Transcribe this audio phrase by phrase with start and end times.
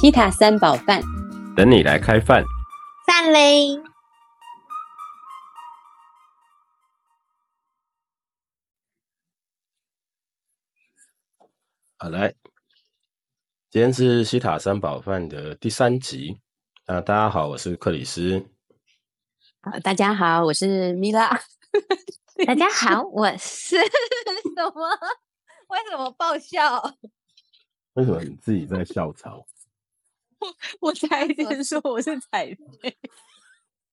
[0.00, 1.02] 西塔三宝饭，
[1.54, 2.42] 等你来开饭。
[3.06, 3.76] 饭嘞！
[11.98, 12.34] 好来，
[13.68, 16.40] 今天是西塔三宝饭的第三集。
[16.86, 18.48] 啊，大家好，我是克里斯。
[19.60, 21.28] 好，大家好，我是米拉。
[22.46, 23.76] 大家好，我是
[24.56, 24.88] 什么？
[25.68, 26.96] 为什么爆笑？
[27.92, 29.38] 为什么你自己在笑场？
[30.80, 32.46] 我差一点说我是彩
[32.80, 32.98] 飞，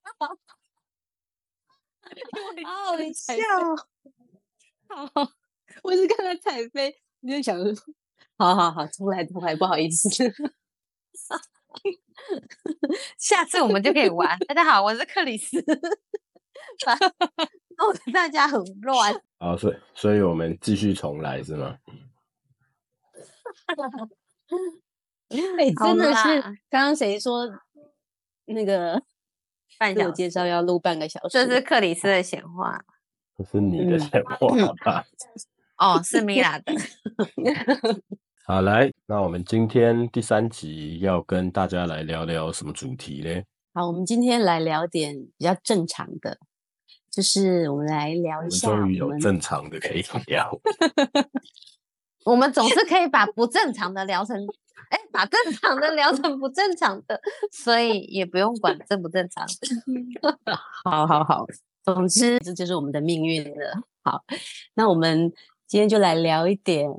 [0.19, 0.27] 好
[2.65, 3.43] 好笑。
[4.89, 5.11] 好，
[5.83, 7.73] 我是看到彩飞，你就想说，
[8.37, 10.09] 好好好，重来重来，不好意思。
[13.17, 14.37] 下次我们就可以玩。
[14.39, 15.63] 大家好，我是克里斯。
[17.77, 19.21] 弄得大家很乱。
[19.39, 21.77] 好，所以所以我们继续重来是吗？
[25.29, 27.47] 哎，真的是刚刚谁说
[28.45, 29.01] 那个
[29.77, 31.29] 半小介绍要录半个小时？
[31.31, 32.81] 这是克里斯的闲话，
[33.37, 35.05] 这是你的闲话吧？
[35.77, 36.73] 哦，是米拉的。
[38.45, 43.43] 好，来，那我们今天第三集要跟大家来聊聊什么主题呢？
[43.73, 46.39] 好，我们今天来聊点比较正常的，
[47.11, 50.49] 就是我们来聊一下，终于有正常的可以聊。
[52.23, 54.35] 我们总是可以把不正常的聊成，
[54.89, 57.19] 哎，把正常的聊成不正常的，
[57.51, 59.45] 所以也不用管正不正常。
[60.83, 61.45] 好好好，
[61.83, 63.81] 总之这就是我们的命运了。
[64.03, 64.23] 好，
[64.75, 65.31] 那我们
[65.65, 66.89] 今天就来聊一点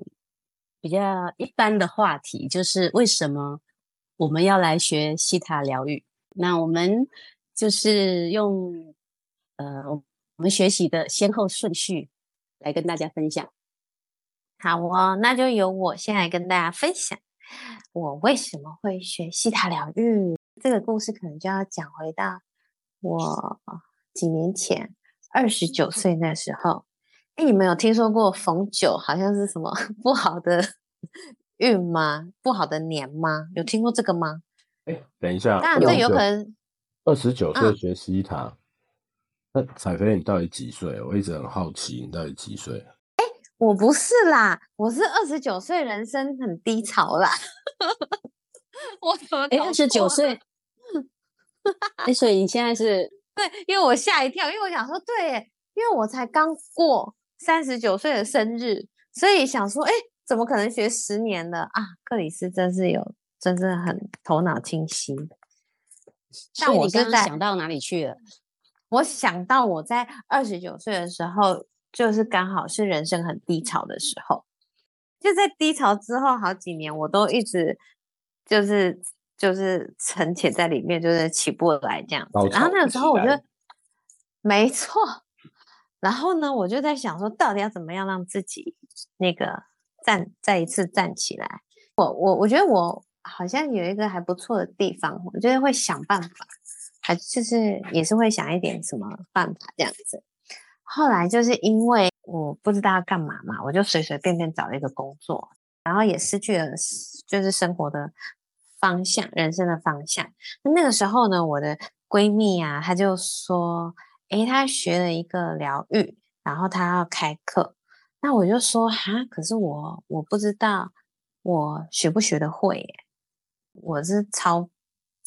[0.80, 3.60] 比较一般的话题，就是为什么
[4.16, 6.04] 我们要来学西塔疗愈？
[6.34, 7.08] 那我们
[7.54, 8.94] 就是用
[9.56, 12.10] 呃我们学习的先后顺序
[12.58, 13.48] 来跟大家分享。
[14.58, 17.18] 好哦，那就由我先来跟大家分享
[17.92, 20.36] 我为什么会学西塔疗愈。
[20.60, 22.40] 这个故事可能就要讲回到
[23.00, 23.60] 我
[24.12, 24.94] 几年前
[25.32, 26.84] 二十九岁那时候。
[27.36, 29.72] 哎，你们有听说过逢九好像是什么
[30.02, 30.60] 不好的
[31.58, 32.32] 运吗？
[32.42, 33.46] 不好的年吗？
[33.54, 34.42] 有听过这个吗？
[34.86, 36.56] 哎，等一下，那这有可能
[37.04, 38.56] 二十九岁学西塔。
[39.52, 41.00] 那彩飞，你到底几岁？
[41.00, 42.84] 我一直很好奇，你到底几岁？
[43.58, 47.28] 我不是啦，我是二十九岁，人生很低潮啦。
[49.02, 49.48] 我怎么？
[49.64, 50.38] 二十九岁？
[52.06, 53.10] 哎，所以你现在是？
[53.34, 59.92] 对，因为我吓一跳，因为我想说，对，因为我才刚过三十九岁的生日，所以想说，哎，
[60.24, 61.82] 怎么可能学十年的啊？
[62.04, 65.16] 克里斯真是有，真是很头脑清晰。
[66.60, 68.16] 但我刚刚想到哪里去了？
[68.90, 71.66] 我想到我在二十九岁的时候。
[71.92, 74.44] 就是刚好是人生很低潮的时候，
[75.20, 77.78] 就在低潮之后好几年，我都一直
[78.44, 79.00] 就是
[79.36, 82.48] 就是沉潜在里面，就是起不来这样子。
[82.50, 83.42] 然后那个时候我就
[84.40, 85.00] 没错，
[86.00, 88.76] 然后呢，我就在想说，到底要怎么样让自己
[89.16, 89.64] 那个
[90.04, 91.62] 站再一次站起来？
[91.96, 96.46] 我我我觉得我好像有一个还不错的地方，我觉得会想办法，
[97.00, 100.22] 还就是也是会想一点什么办法这样子。
[100.90, 105.50] 后来就是因为我不知道要干嘛嘛，我就随随便便找了一个工作，
[105.84, 106.70] 然后也失去了
[107.26, 108.12] 就是生活的
[108.80, 110.26] 方向、人生的方向。
[110.62, 111.76] 那那个时候呢，我的
[112.08, 113.94] 闺蜜啊，她就说
[114.30, 117.74] ：“诶，她学了一个疗愈，然后她要开课。”
[118.20, 120.92] 那我就说：“哈，可是我我不知道
[121.42, 122.94] 我学不学得会，耶，
[123.74, 124.68] 我是超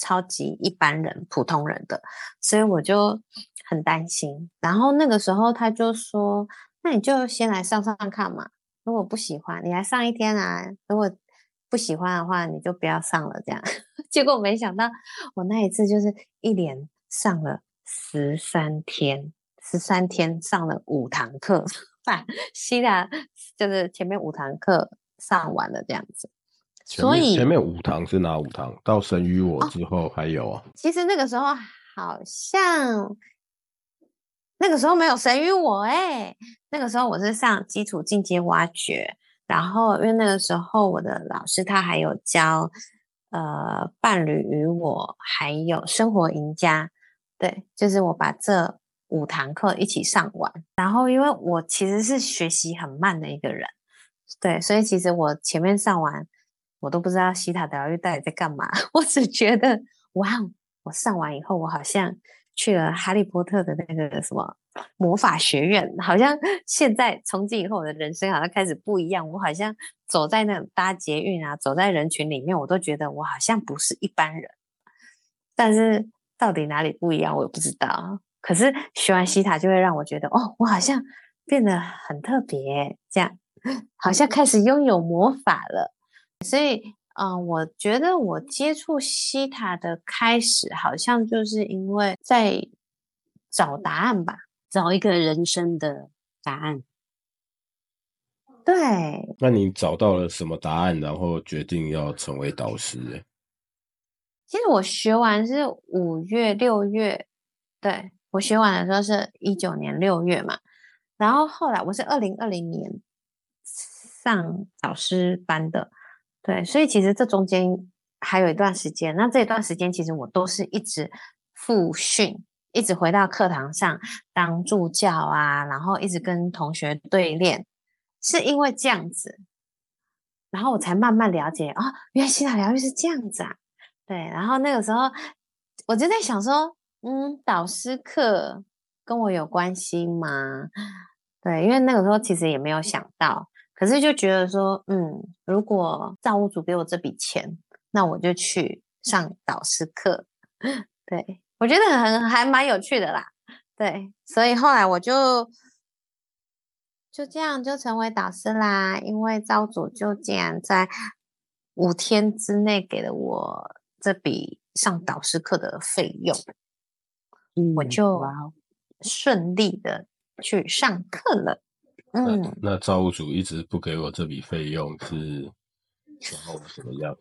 [0.02, 2.02] 超级一般人、普通人的，
[2.42, 3.22] 所以我就。”
[3.70, 6.46] 很担心，然后那个时候他就说
[6.84, 8.50] ：“那你就先来上上看嘛，
[8.84, 11.10] 如果不喜欢，你来上一天啊；如果
[11.70, 13.62] 不喜欢的话，你就不要上了。”这样，
[14.12, 14.92] 结果没想到
[15.36, 19.32] 我那一次就是一连上了十三天，
[19.64, 21.64] 十三天上了五堂课，
[22.04, 23.08] 把希腊
[23.56, 26.30] 就是前面五堂课上完了这样子。
[26.86, 28.76] 所以前面五堂是哪五堂？
[28.84, 30.64] 到神与我之后还有啊？
[30.76, 31.46] 其实那个时候
[31.96, 33.16] 好像。
[34.64, 36.36] 那个时候没有神与我哎，
[36.70, 39.18] 那个时候我是上基础进阶挖掘，
[39.48, 42.70] 然后因为那个时候我的老师他还有教
[43.32, 46.92] 呃伴侣与我，还有生活赢家，
[47.40, 48.78] 对，就是我把这
[49.08, 50.54] 五堂课一起上完。
[50.76, 53.68] 然后因为我其实是学习很慢的一个人，
[54.40, 56.28] 对，所以其实我前面上完
[56.82, 59.82] 我都不知道西塔疗愈到底在干嘛， 我只觉得
[60.14, 60.28] 哇，
[60.84, 62.18] 我上完以后我好像。
[62.54, 64.58] 去了哈利波特的那个什么
[64.98, 66.38] 魔法学院，好像
[66.68, 69.28] 现在从今以后我的人生好像开始不一样。
[69.30, 69.74] 我好像
[70.06, 74.52] 走在那种搭捷运啊，走在人群里面，我都觉得我好像不是一般人。
[75.56, 78.20] 但是到底哪里不一样，我也不知道。
[78.42, 81.02] 可是学完西塔就会让我觉得，哦，我好像
[81.46, 83.38] 变得很特别，这样
[83.96, 85.94] 好像开始拥有魔法了。
[86.42, 86.96] 所以。
[87.14, 92.66] 嗯，我觉得我接触西塔的开始，好像就是因为在
[93.50, 94.38] 找答案吧，
[94.70, 96.10] 找一个人生的
[96.42, 96.84] 答案。
[98.64, 103.26] 对，那你找到了什么答案，然后决定要成为导师？
[104.48, 107.28] 其实我学完是五月六月，
[107.82, 110.60] 对我学完的时候是一九年六月嘛，
[111.18, 113.02] 然后后来我是二零二零年
[113.66, 115.92] 上导师班的。
[116.44, 117.70] 对，所以其实这中间
[118.20, 121.12] 还有一段时间，那这一段时间其实我都是一直
[121.54, 124.00] 复训，一直回到课堂上
[124.34, 127.66] 当助教啊，然后一直跟同学对练，
[128.22, 129.40] 是因为这样子，
[130.50, 133.56] 然后我才慢慢了解啊，原来西塔疗愈是这样子啊。
[134.08, 135.02] 对，然后那个时候
[135.88, 138.64] 我就在想说，嗯，导师课
[139.06, 140.70] 跟我有关系吗？
[141.44, 143.51] 对，因为那个时候其实也没有想到。
[143.82, 147.58] 可是就觉得说，嗯，如果造物主给我这笔钱，
[147.90, 150.28] 那我就去上导师课。
[151.08, 153.30] 对我觉得很还蛮有趣的啦。
[153.76, 155.50] 对，所以后来我就
[157.12, 159.00] 就这样就成为导师啦。
[159.00, 160.88] 因为造物主就竟然在
[161.74, 166.38] 五天之内给了我这笔上导师课的费用，
[167.78, 168.22] 我就
[169.02, 170.06] 顺利的
[170.44, 171.64] 去上课了。
[172.14, 175.50] 嗯，那造物主一直不给我这笔费用，是
[176.20, 177.16] 想要我怎么样？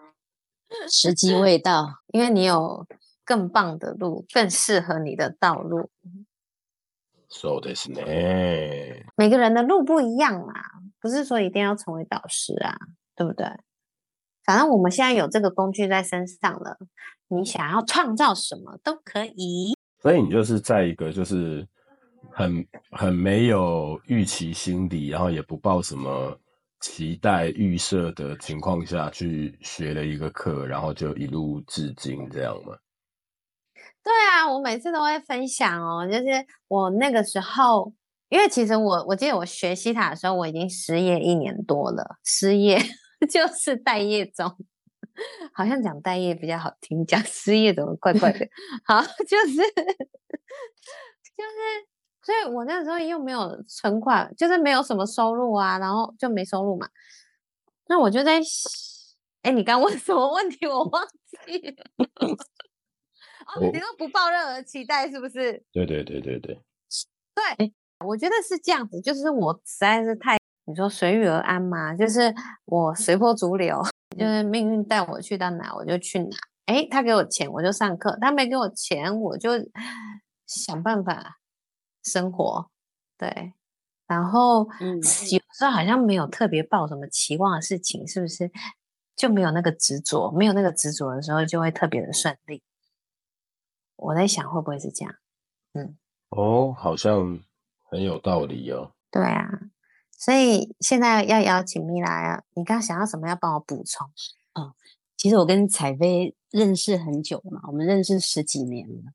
[0.92, 2.86] 时机未到，因为你有
[3.24, 5.88] 更棒的路，更适合你的道路。
[7.30, 8.02] So this 呢？
[9.16, 10.54] 每个人的路不一样啊，
[11.00, 12.76] 不是说一定要成为导师啊，
[13.16, 13.46] 对不对？
[14.44, 16.76] 反正我们现在有这个工具在身上了，
[17.28, 19.74] 你想要创造什么都可以。
[20.02, 21.66] 所以你就是在一个就是。
[22.32, 26.38] 很很没有预期心理，然后也不抱什么
[26.80, 32.76] 期待预设的情况下去学了一个课，然后就一路至今这样吗？
[34.02, 36.24] 对啊，我每次都会分享哦，就是
[36.68, 37.92] 我那个时候，
[38.28, 42.78] 因为其实我我记得我学西塔的时候，我已经失业一年多了，失业
[43.30, 44.46] 就是待业中，
[45.52, 48.46] 好像讲待业比较好听，讲失业怎么怪怪的？
[48.86, 49.56] 好，就是
[51.34, 51.95] 就是。
[52.26, 56.88] 所以我那时候又没有存款，就是没有什么收入啊，然后就没收入嘛。
[57.86, 58.40] 那我就在，
[59.42, 60.66] 哎，你刚问什么问题？
[60.66, 61.84] 我忘记了。
[63.46, 65.62] 哦，你说不抱任何期待是不是？
[65.70, 66.60] 对对对对对。
[67.32, 67.72] 对，
[68.04, 72.34] 我觉得是这样子，就是我实在是太，你说随遇而安嘛，就是
[72.64, 73.80] 我随波逐流，
[74.18, 76.36] 就是命运带我去到哪我就去哪。
[76.64, 79.52] 哎，他给我钱我就上课，他没给我钱我就
[80.44, 81.38] 想办法。
[82.06, 82.70] 生活，
[83.18, 83.52] 对，
[84.06, 88.50] 然后嗯，有时候好像没有特别抱什么期望的事情，是不是
[89.16, 90.30] 就没有那个执着？
[90.30, 92.62] 没有那个执着的时候，就会特别的顺利。
[93.96, 95.14] 我在想，会不会是这样？
[95.72, 95.98] 嗯，
[96.28, 97.40] 哦，好像
[97.90, 98.92] 很有道理哦。
[99.10, 99.48] 对啊，
[100.12, 103.28] 所以现在要邀请米拉啊，你刚刚想要什么？
[103.28, 104.06] 要帮我补充？
[104.54, 104.72] 嗯，
[105.16, 109.12] 其实我跟彩飞认识很久了嘛，我们认识十几年了。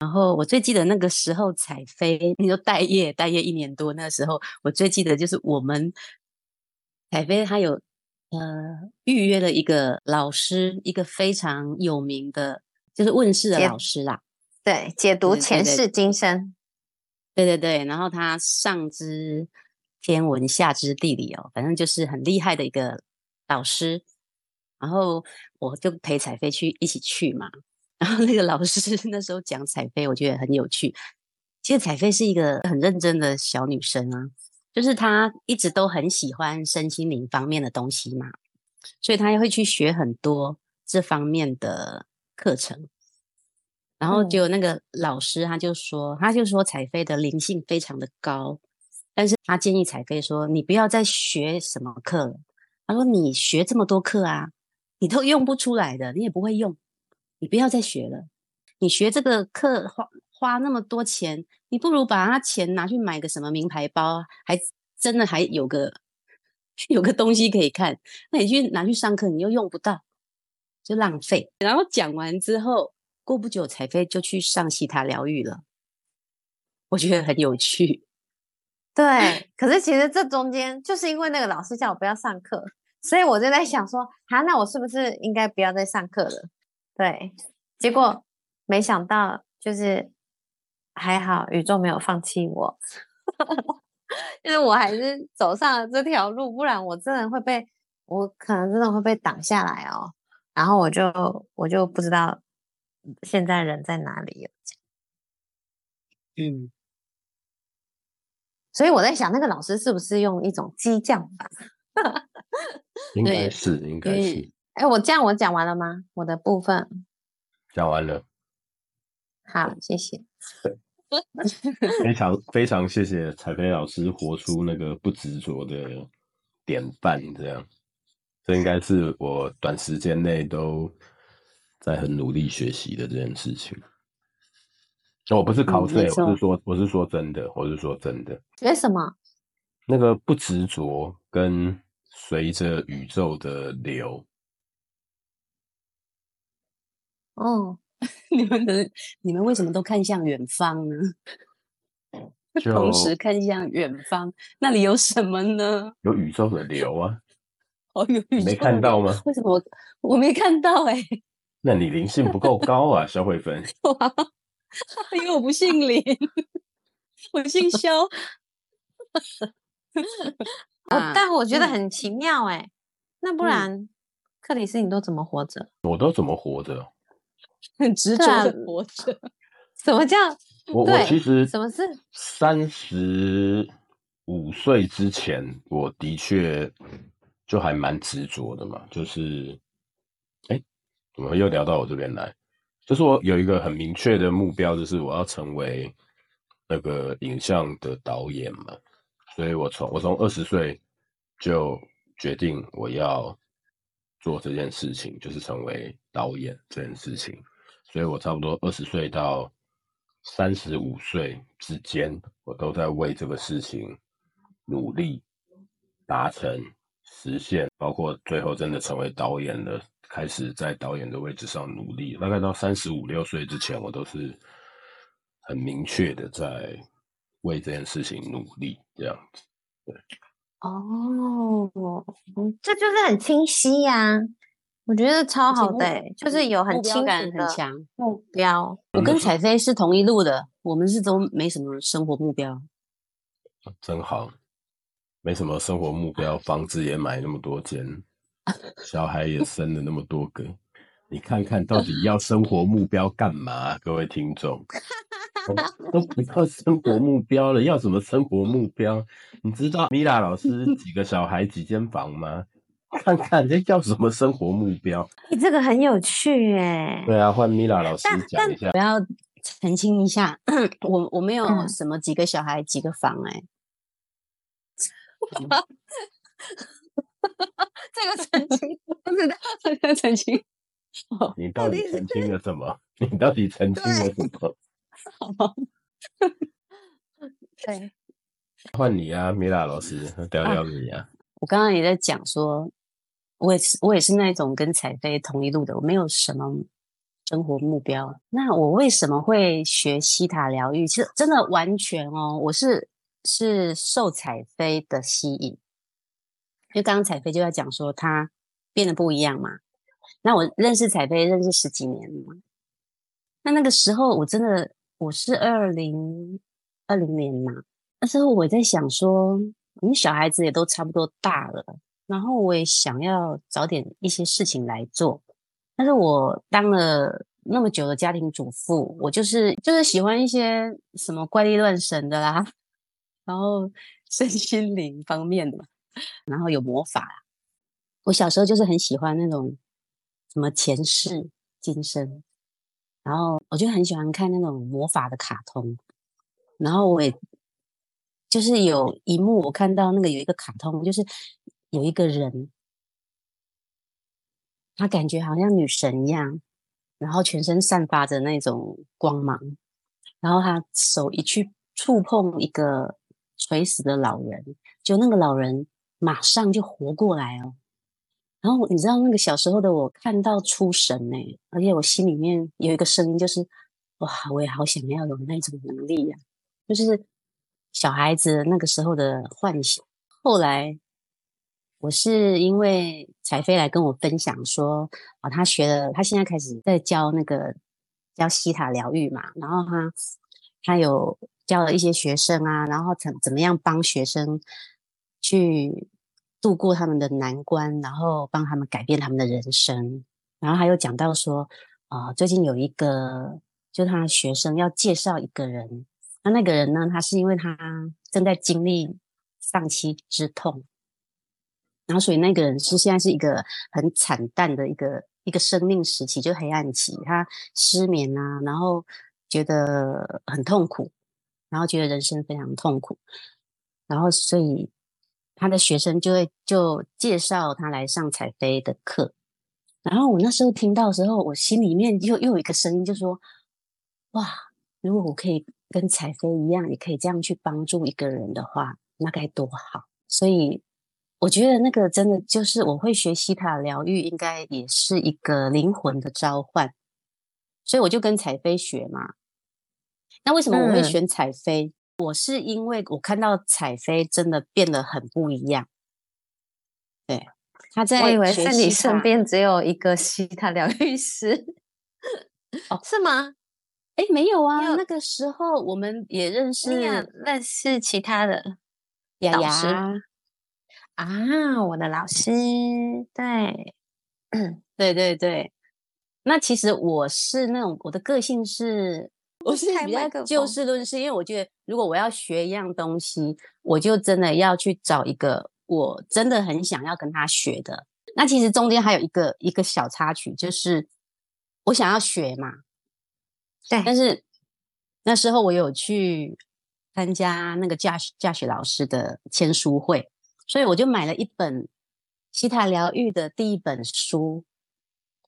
[0.00, 5.92] 然后我最记得那个时候彩飞，你说待业待业一年多，那个时候我最记得就是我们
[7.10, 7.72] 彩飞他有
[8.30, 14.20] 呃预约了一个老师，一个非常有名的，就是问世的老师啦。
[14.64, 16.54] 对，解读前世今生。
[17.34, 19.48] 对对对，然后他上知
[20.00, 23.02] 天文下知地理哦，反正就是很厉害的一个
[23.46, 24.02] 老师。
[24.78, 25.24] 然后
[25.58, 27.48] 我就陪彩飞去一起去嘛。
[28.04, 30.94] 然后那个老师 那时候讲彩飞，我觉得很有趣。
[31.62, 34.28] 其实彩飞是一个很认真的小女生啊，
[34.74, 38.26] 就是她一直都很喜欢身心灵方面的东西嘛，
[39.00, 42.04] 所以她也会去学很多这方面的
[42.36, 42.86] 课程。
[43.98, 48.60] 然后就那个老师他就说，他就说彩飞的灵性非常的高，
[49.14, 52.34] 但是他建议彩飞说，你不要再学什么课了。
[52.86, 54.48] 他说你学这么多课啊，
[54.98, 56.76] 你都用不出来的，你也不会用。
[57.38, 58.26] 你不要再学了，
[58.78, 64.58] 你学这个课花花那么多钱，你不如把他钱拿去买个什么名牌包啊，还
[64.98, 65.92] 真的还有个
[66.88, 67.98] 有个东西可以看。
[68.32, 70.04] 那你去拿去上课，你又用不到，
[70.82, 71.50] 就浪费。
[71.58, 75.60] 然后讲完之后，过不久彩飞就去上西塔疗愈了，
[76.90, 78.04] 我觉得很有趣。
[78.94, 82.64] 对，可是其实这中间就是因为那个老师叫我不要上课，
[83.02, 86.48] 所以我就在想说，啊，那我是不是应该不要再上课了？
[86.94, 87.32] 对，
[87.78, 88.24] 结果
[88.66, 90.12] 没想到就是
[90.94, 92.78] 还好，宇宙没有放弃我，
[94.42, 97.66] 就是我还是走上了这条路，不然我真的会被
[98.06, 100.14] 我可能真的会被挡下来哦。
[100.54, 102.40] 然后我就我就不知道
[103.22, 104.50] 现在人在哪里了。
[106.36, 106.70] 嗯，
[108.72, 111.50] 所以我在想，那个老师是不是用一种激将法？
[113.14, 116.04] 应该是，应该是为哎，我这样我讲完了吗？
[116.14, 117.04] 我的部分
[117.72, 118.24] 讲完了。
[119.44, 120.22] 好，谢谢。
[122.02, 125.88] 非常非常谢谢彩飞老师活出那个不执着的
[126.66, 127.64] 典范，这样，
[128.44, 130.92] 这应该是我短时间内都
[131.78, 133.80] 在很努力学习的这件事情。
[135.30, 139.14] 我不是考试、嗯我是说我是说真的，我是说真的，学什么？
[139.86, 144.26] 那个不执着跟随着宇宙的流，
[147.34, 147.78] 哦，
[148.30, 148.88] 你们的
[149.22, 150.96] 你们为什么都看向远方呢？
[152.62, 155.92] 同时看向远方，那里有什么呢？
[156.02, 157.18] 有宇宙的流啊。
[157.94, 159.12] 哦，有宇宙没看到吗？
[159.26, 159.62] 为什么我
[160.00, 160.92] 我没看到、欸？
[160.94, 161.02] 哎，
[161.62, 163.62] 那你灵性不够高啊，肖慧芬。
[163.82, 164.14] 哇，
[165.16, 166.02] 因为我不姓林，
[167.32, 168.02] 我姓肖。
[170.90, 172.68] 我啊但我觉得嗯很奇妙哎，
[173.20, 173.88] 那不嗯然
[174.40, 175.70] 克里斯你都怎么活着？
[175.82, 176.92] 我都怎么活着？
[177.78, 179.18] 很执着的活着。
[179.82, 180.16] 什么叫
[180.72, 183.68] 我我其实什么是三十
[184.26, 186.70] 五岁之前，我的确
[187.46, 189.58] 就还蛮执着的嘛，就是，
[190.48, 190.62] 哎，
[191.14, 192.34] 怎么又聊到我这边来？
[192.86, 195.94] 就是我有一个很明确的目标，就是我要成为
[196.68, 198.74] 那个影像的导演嘛，
[199.36, 200.80] 所以我从我从二十岁
[201.38, 201.78] 就
[202.18, 203.36] 决定我要
[204.20, 207.38] 做这件事情，就是成为导演这件事情。
[207.94, 209.48] 所以我差不多二十岁到
[210.24, 213.96] 三十五岁之间，我都在为这个事情
[214.64, 215.22] 努力
[216.04, 216.60] 达成、
[217.04, 222.16] 实现，包括最后真的成为导演了，开始在导演的位置上努力。
[222.16, 224.36] 大概到三十五六岁之前，我都是
[225.42, 226.76] 很明确的在
[227.42, 229.44] 为这件事情努力，这样子。
[229.84, 229.94] 对
[230.62, 231.70] 哦，
[232.60, 234.18] 这就是很清晰呀、
[234.86, 237.72] 我觉得超好的、欸，就是有很目标清感很楚的强。
[237.96, 238.78] 目标。
[238.92, 242.60] 我跟嗯彩飞是同一路的，我们是都没什么生活目标。
[243.80, 244.30] 真好，
[245.22, 248.02] 没什么生活目标，房子也买那么多间，
[248.84, 250.44] 小孩也生了那么多个，
[251.08, 253.78] 你看看到底要生活目标干嘛？
[253.78, 254.62] 各位听众，
[255.46, 255.54] 都
[255.98, 259.02] 都不要生活目标了，要什么生活目标？
[259.42, 262.44] 你知道米拉老师几个小孩几间房吗？
[263.02, 265.08] 看看这叫什么生活目标？
[265.30, 268.70] 欸这个很有趣哎、对啊，换米拉老师讲一下。
[268.72, 268.94] 我要
[269.42, 270.38] 澄清一下，
[270.88, 273.42] 我我没有嗯什么几个小孩几个房哎、
[277.92, 279.36] 这个澄清不知道。
[279.62, 280.42] 这个澄清。
[281.18, 282.78] 哦， 你到底澄清了什么？
[283.00, 284.54] 你到底澄清了什么？
[285.36, 285.54] 好
[287.66, 287.92] 对，
[288.72, 291.08] 换你啊，米拉老师，聊聊你啊。
[291.40, 292.70] 我刚刚也在讲说，
[293.38, 296.64] 我也是我也是那种跟彩飞同一路的，我没有什么
[297.26, 298.20] 生活目标。
[298.30, 300.86] 那我为什么会学西塔疗愈？
[300.86, 302.88] 其实真的完全哦，我是
[303.24, 305.58] 是受彩飞的吸引，因
[306.76, 308.30] 为刚刚彩飞就在讲说他
[308.72, 309.50] 变得不一样嘛。
[310.22, 312.34] 那我认识彩飞认识十几年了嘛，
[313.42, 316.40] 那那个时候我真的我是二零
[316.86, 317.52] 二零年嘛，
[318.00, 319.38] 那时候我在想说，
[319.80, 321.64] 我们小孩子也都差不多大了，
[322.06, 325.22] 然后我也想要找点一些事情来做，
[325.74, 332.44] 但是我当了那么久的家庭主妇，我就是就是喜欢一些什么怪力乱神的啦，
[333.24, 333.70] 然后
[334.10, 335.58] 身心灵方面的，
[336.24, 337.24] 然后有魔法。
[338.04, 339.56] 我小时候就是很喜欢那种
[340.32, 341.30] 什么前世
[341.60, 342.22] 今生，
[343.02, 345.78] 然后我就很喜欢看那种魔法的卡通，
[346.58, 347.12] 然后我也
[348.28, 351.02] 就是有一幕我看到那个有一个卡通，就是
[351.74, 352.50] 有一个人，
[354.76, 356.40] 他感觉好像女神一样，
[356.98, 359.38] 然后全身散发着那种光芒，
[360.20, 362.96] 然后他手一去触碰一个
[363.36, 364.44] 垂死的老人，
[364.84, 365.66] 就那个老人
[365.98, 367.56] 马上就活过来哦。
[368.40, 371.16] 然后你知道那个小时候的我看到出神呢、
[371.50, 373.40] 而且我心里面有一个声音，就是
[373.98, 376.16] 哇，我也好想要有那种能力呀、
[376.68, 377.04] 就是
[377.72, 379.84] 小孩子那个时候的幻想。
[380.22, 380.78] 后来
[381.84, 384.88] 我是因为彩飞来跟我分享说，
[385.20, 387.54] 啊，他学了，他现在开始在教那个
[388.14, 389.92] 教西塔疗愈嘛，然后他
[390.62, 394.40] 他有教了一些学生啊，然后怎怎么样帮学生
[395.20, 395.86] 去
[396.40, 400.06] 度过他们的难关，然后帮他们改变他们的人生。
[400.40, 401.50] 然后还有讲到说，
[401.88, 405.84] 啊、最近有一个就他学生要介绍一个人，
[406.22, 407.58] 那那个人呢，他是因为他
[408.10, 408.96] 正在经历
[409.38, 410.64] 丧妻之痛，
[411.86, 418.84] 然后所以那个人是现在是一个很惨淡的一个一个生命时期，就黑暗期，他失眠啊，然后
[419.28, 420.90] 觉得很痛苦，
[421.50, 422.98] 然后觉得人生非常痛苦，
[423.86, 424.70] 然后所以
[425.34, 429.12] 他的学生就会就介绍他来上彩飞的课，
[429.82, 433.20] 然后我那时候听到的时候，我心里面又又有一个声音就说：
[434.12, 434.26] 哇，
[434.80, 439.84] 如果我可以跟彩飞一样，也可以这样去帮助一个人的话，那该多好！
[440.06, 440.62] 所以
[441.20, 446.74] 我觉得那个真的就是我会学西塔疗愈，应该也是一个灵魂的召唤。
[447.64, 449.14] 所以我就跟彩飞学嘛。
[450.24, 451.72] 那为什么我会嗯选彩飞？
[451.98, 455.68] 我是因为我看到彩飞真的变得很不一样。
[457.06, 457.28] 对，
[457.72, 461.46] 他在我以为是你身边只有一个西塔疗愈师，
[462.68, 463.34] 哦是吗？
[463.96, 468.56] 哎，没有啊，有那个时候我们也认识认识其他的
[469.20, 469.92] 雅导师雅，
[470.94, 471.64] 啊？
[471.64, 472.30] 我的老师，
[473.12, 473.74] 对，
[474.76, 475.52] 对对对。
[476.24, 479.10] 那其实我是那种我的个性是，
[479.44, 487.86] 我是开比较就事论事，因为我觉得如果我要学一样东西，我就真的要去找一个我真的很想要跟他学的。
[488.16, 490.88] 那其实中间还有一个一个小插曲，就是
[491.64, 492.48] 我想要学嘛，
[493.68, 494.22] 对，但是
[495.02, 496.38] 那时候我有去
[496.94, 500.10] 参加那个驾驶驾驶老师的签书会，
[500.46, 501.68] 所以我就买了一本
[502.32, 504.44] 西塔疗愈的第一本书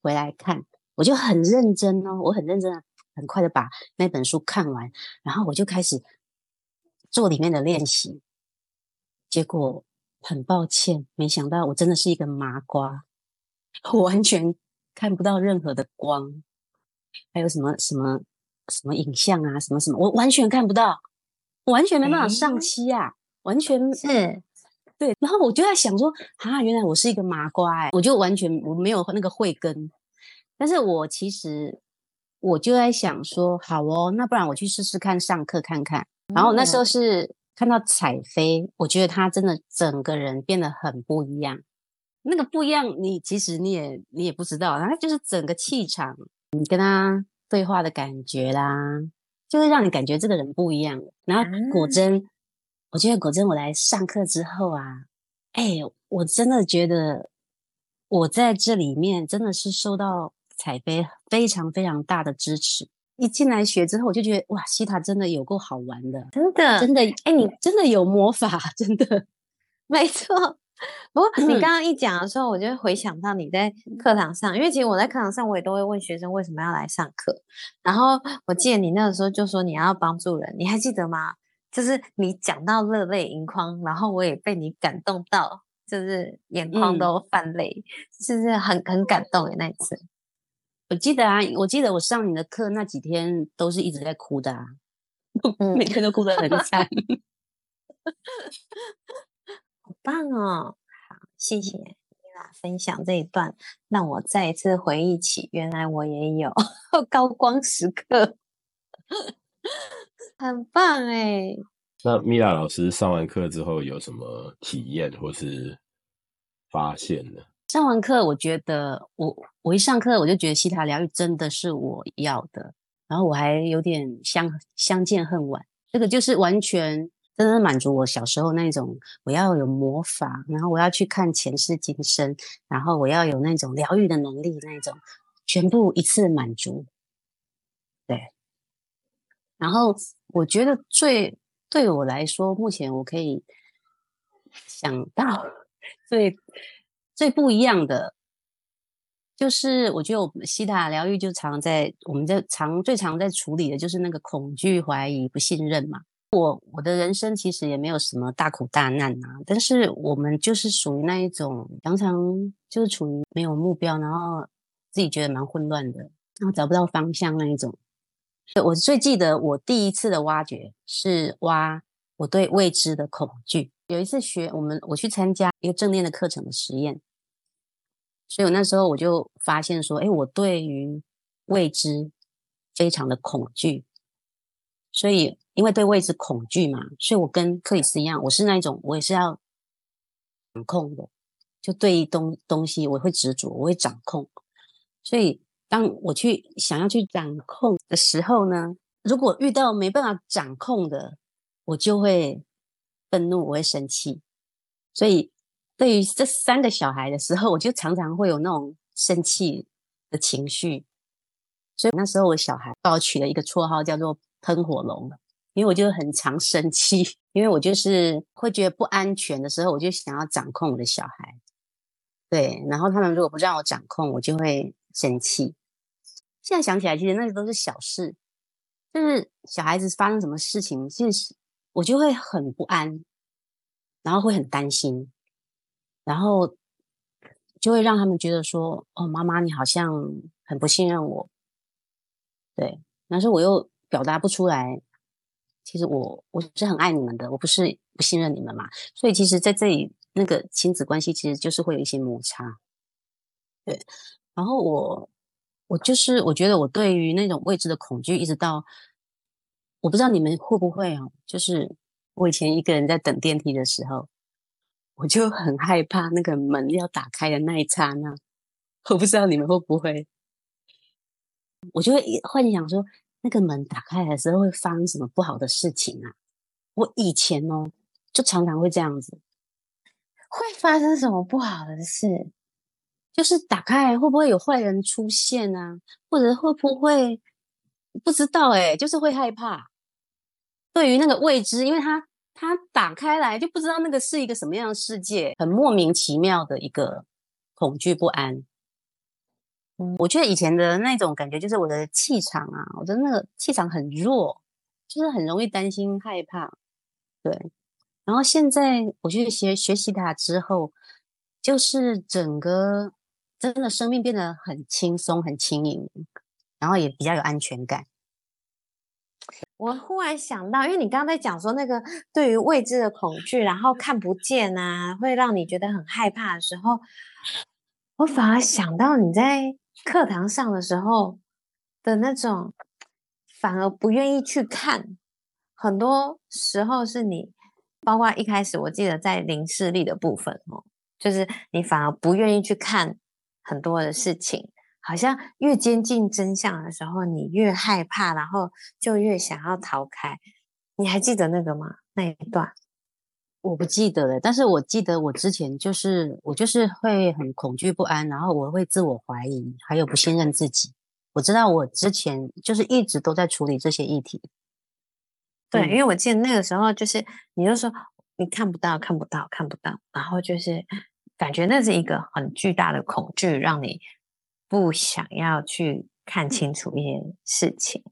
[0.03, 0.65] 回来看，
[0.97, 2.83] 我就很认真哦，我很认真的，
[3.15, 4.91] 很快的把那本书看完，
[5.23, 6.03] 然后我就开始
[7.11, 8.21] 做里面的练习，
[9.29, 9.85] 结果
[10.21, 13.05] 很抱歉，没想到我真的是一个麻瓜，
[13.93, 14.55] 我完全
[14.95, 16.43] 看不到任何的光。
[17.33, 18.21] 还有什么什么
[18.69, 21.01] 什么影像啊，什么什么，我完全看不到，
[21.65, 24.43] 我完全没办法上诶漆啊，完全是
[24.99, 25.15] 对。
[25.21, 29.91] 然后我就在想说，啊，原来我是一个麻瓜哎、我就完全我没有那个慧根，
[30.57, 31.81] 但是我其实
[32.41, 36.07] 我就在想说，好哦，那不然我去试试看上课看看。
[36.35, 41.59] 然后那时候是看到彩飞，我觉得他真的整个人变得很不一样。
[42.23, 46.17] 那个不一样，你其实你也你也不知道，然后就是整个气场，
[46.59, 48.75] 你跟他对话的感觉啦，
[49.49, 51.01] 就会让你感觉这个人不一样。
[51.25, 52.25] 然后果啊真，
[52.91, 55.07] 我觉得果真我来上课之后啊，
[55.53, 57.31] 哎，我真的觉得
[58.09, 62.89] 我在这里面真的是受到彩飞非常非常大的支持。
[63.17, 69.27] 一进来学之后，我就觉得哇，西塔真的有够好玩的，真的，真的，哎，你真的有魔法，真的。
[69.87, 70.59] 没错。
[71.15, 77.41] 不过你嗯刚刚一讲的时候，我就回想到你在课堂上，因为其实我在课堂上我也都会问学生为什么要来上课。
[77.83, 81.37] 然后我记得你那个时候就说你要帮助人，你还记得吗？
[81.77, 87.85] 就是你讲到热泪盈眶，然后我也被你感动到，就是眼眶嗯都泛泪，
[88.19, 90.01] 就是很很感动诶那一次。
[90.89, 94.65] 我记得啊，我记得我上你的课那几天都是一直在哭的啊，
[95.59, 96.89] 嗯 每天都哭得很惨。
[99.83, 100.79] 好棒哦！
[101.11, 101.85] 好，谢谢米
[102.35, 103.55] 拉分享这一段，
[103.91, 106.51] 让我再一次回忆起，原来我也有
[107.11, 108.39] 高光时刻，
[110.39, 111.57] 很棒哎！
[112.05, 115.79] 那米拉老师上完课之后有什么体验或是
[116.71, 117.43] 发现呢？
[117.69, 122.75] 上完课，我觉得我我一上课我就觉得西塔疗愈真的是我要的，
[123.09, 132.37] 然后我还有点相相见恨晚，这个就是完全真的是满足我小时候那种我要有魔法，然后我要去看前世今生，
[132.69, 134.97] 然后我要有那种疗愈的能力，那种
[135.45, 136.87] 全部一次满足。
[138.07, 138.21] 对，
[139.59, 139.95] 然后
[140.29, 141.39] 我觉得最
[141.69, 143.43] 对我来说，目前我可以
[144.67, 145.47] 想到
[146.09, 146.37] 最
[147.15, 148.15] 最不一样的，
[149.37, 156.01] 就是我觉得我们西塔疗愈就常在我们在常最常在处理的就是那个恐惧、怀疑、不信任嘛。
[156.33, 162.15] 我我的人生其实也没有什么大苦大难啊，但是我们就是属于那一种常常
[162.69, 164.47] 就是处于没有目标，然后
[164.91, 166.01] 自己觉得蛮混乱的，
[166.39, 167.79] 然后找不到方向那一种。
[168.65, 171.83] 我最记得我第一次的挖掘是挖
[172.17, 173.73] 我对未知的恐惧。
[173.89, 177.01] 有一次学我们我去参加一个正念的课程的实验，
[178.29, 181.03] 所以我那时候我就发现说，哎，我对于
[181.47, 182.11] 未知
[182.75, 183.85] 非常的恐惧，
[184.93, 185.39] 所以。
[185.57, 189.41] 因为对未知恐惧嘛，所以我跟克里斯一样，我是那种我也是要
[190.53, 191.09] 掌控的，
[191.63, 194.29] 就对于东东西我会执着，我会掌控。
[195.03, 201.19] 所以当我去想要去掌控的时候呢，如果遇到没办法掌控的，
[201.65, 202.43] 我就会
[203.11, 204.21] 愤怒，我会生气。
[204.95, 205.33] 所以
[205.77, 209.67] 对于这三个小孩的时候，我就常常会有那种生气
[210.11, 210.85] 的情绪。
[211.77, 215.11] 所以那时候我小孩帮我取了一个绰号，叫做“喷火龙”。
[215.53, 217.03] 因为我就很常生气，
[217.33, 221.35] 因为我就是会觉得不安全的时候，我就想要掌控我的小孩。
[222.29, 225.55] 对，然后他们如果不让我掌控，我就会生气。
[226.41, 228.15] 现在想起来，其实那些都是小事，
[228.93, 231.35] 就是小孩子发生什么事情，其实
[231.73, 233.05] 我就会很不安，
[234.03, 235.13] 然后会很担心，
[236.05, 236.57] 然后
[237.61, 239.93] 就会让他们觉得说：“哦，妈妈，你好像
[240.45, 241.29] 很不信任我。”
[242.57, 244.81] 对，但是我又表达不出来。
[245.65, 252.61] 其实我我是很爱你们的，我不是不信任你们嘛，所以其实在这里那个亲子关系其实就是会有一些摩擦，
[253.65, 253.85] 对。
[254.37, 255.11] 然后我
[255.67, 258.65] 我就是我觉得我对于那种未知的恐惧，一直到
[259.81, 261.75] 我不知道你们会不会哦，就是
[262.15, 264.09] 我以前一个人在等电梯的时候，
[264.95, 268.15] 我就很害怕那个门要打开的那一刹那，
[268.91, 270.07] 我不知道你们会不会，
[271.73, 272.85] 我就会幻想说。
[273.23, 276.15] 那个门打开的时候会发生什么不好的事情啊？
[276.75, 277.73] 我以前哦，
[278.13, 279.19] 就常常会这样子，
[280.29, 282.31] 会发生什么不好的事？
[283.17, 285.79] 就是打开会不会有坏人出现啊？
[286.11, 287.19] 或者会不会
[288.05, 288.51] 不知道？
[288.51, 289.71] 哎，就是会害怕。
[290.75, 297.07] 对于那个未知，因为他他打开来就不知道那个是一个什么样的世界，很莫名其妙的一个
[297.55, 298.45] 恐惧不安。
[299.99, 304.43] 我觉得以前的那种感觉，就是我的气场啊，我的那个气场很弱，
[304.87, 306.59] 就是很容易担心害怕。
[307.23, 307.51] 对，
[308.05, 310.73] 然后现在我去学学习它之后，
[311.41, 312.93] 就是整个
[313.39, 315.89] 真的生命变得很轻松、很轻盈，
[316.59, 317.87] 然后也比较有安全感。
[319.57, 326.81] 我忽然想到，因为你刚刚在讲说那个对于未知的恐惧，然后看不见啊，会让你觉得很害怕的时候，
[327.97, 329.57] 我反而想到你在。
[329.85, 331.19] 课堂上的时候
[331.83, 332.55] 的那种，
[333.41, 334.97] 反而不愿意去看。
[335.55, 337.31] 很多时候是你，
[337.83, 340.65] 包括一开始我记得在零视力的部分哦，
[340.99, 342.97] 就是你反而不愿意去看
[343.47, 350.19] 很多的事情，好像越接近真相的时候，你越害怕，然后就越想要逃开。
[350.77, 351.77] 你还记得那个吗？
[351.95, 352.53] 那一段？
[353.43, 360.75] 我不记得了，但是我记得我之前就是我就是会很恐惧不安，然后我会自我怀疑，还有不信任自己。
[361.13, 364.21] 我知道我之前就是一直都在处理这些议题。
[365.49, 367.73] 对，因为我记得那个时候就是你就说
[368.17, 370.67] 你看不到，看不到，看不到，然后就是
[371.17, 373.81] 感觉那是一个很巨大的恐惧，让你
[374.49, 377.83] 不想要去看清楚一些事情。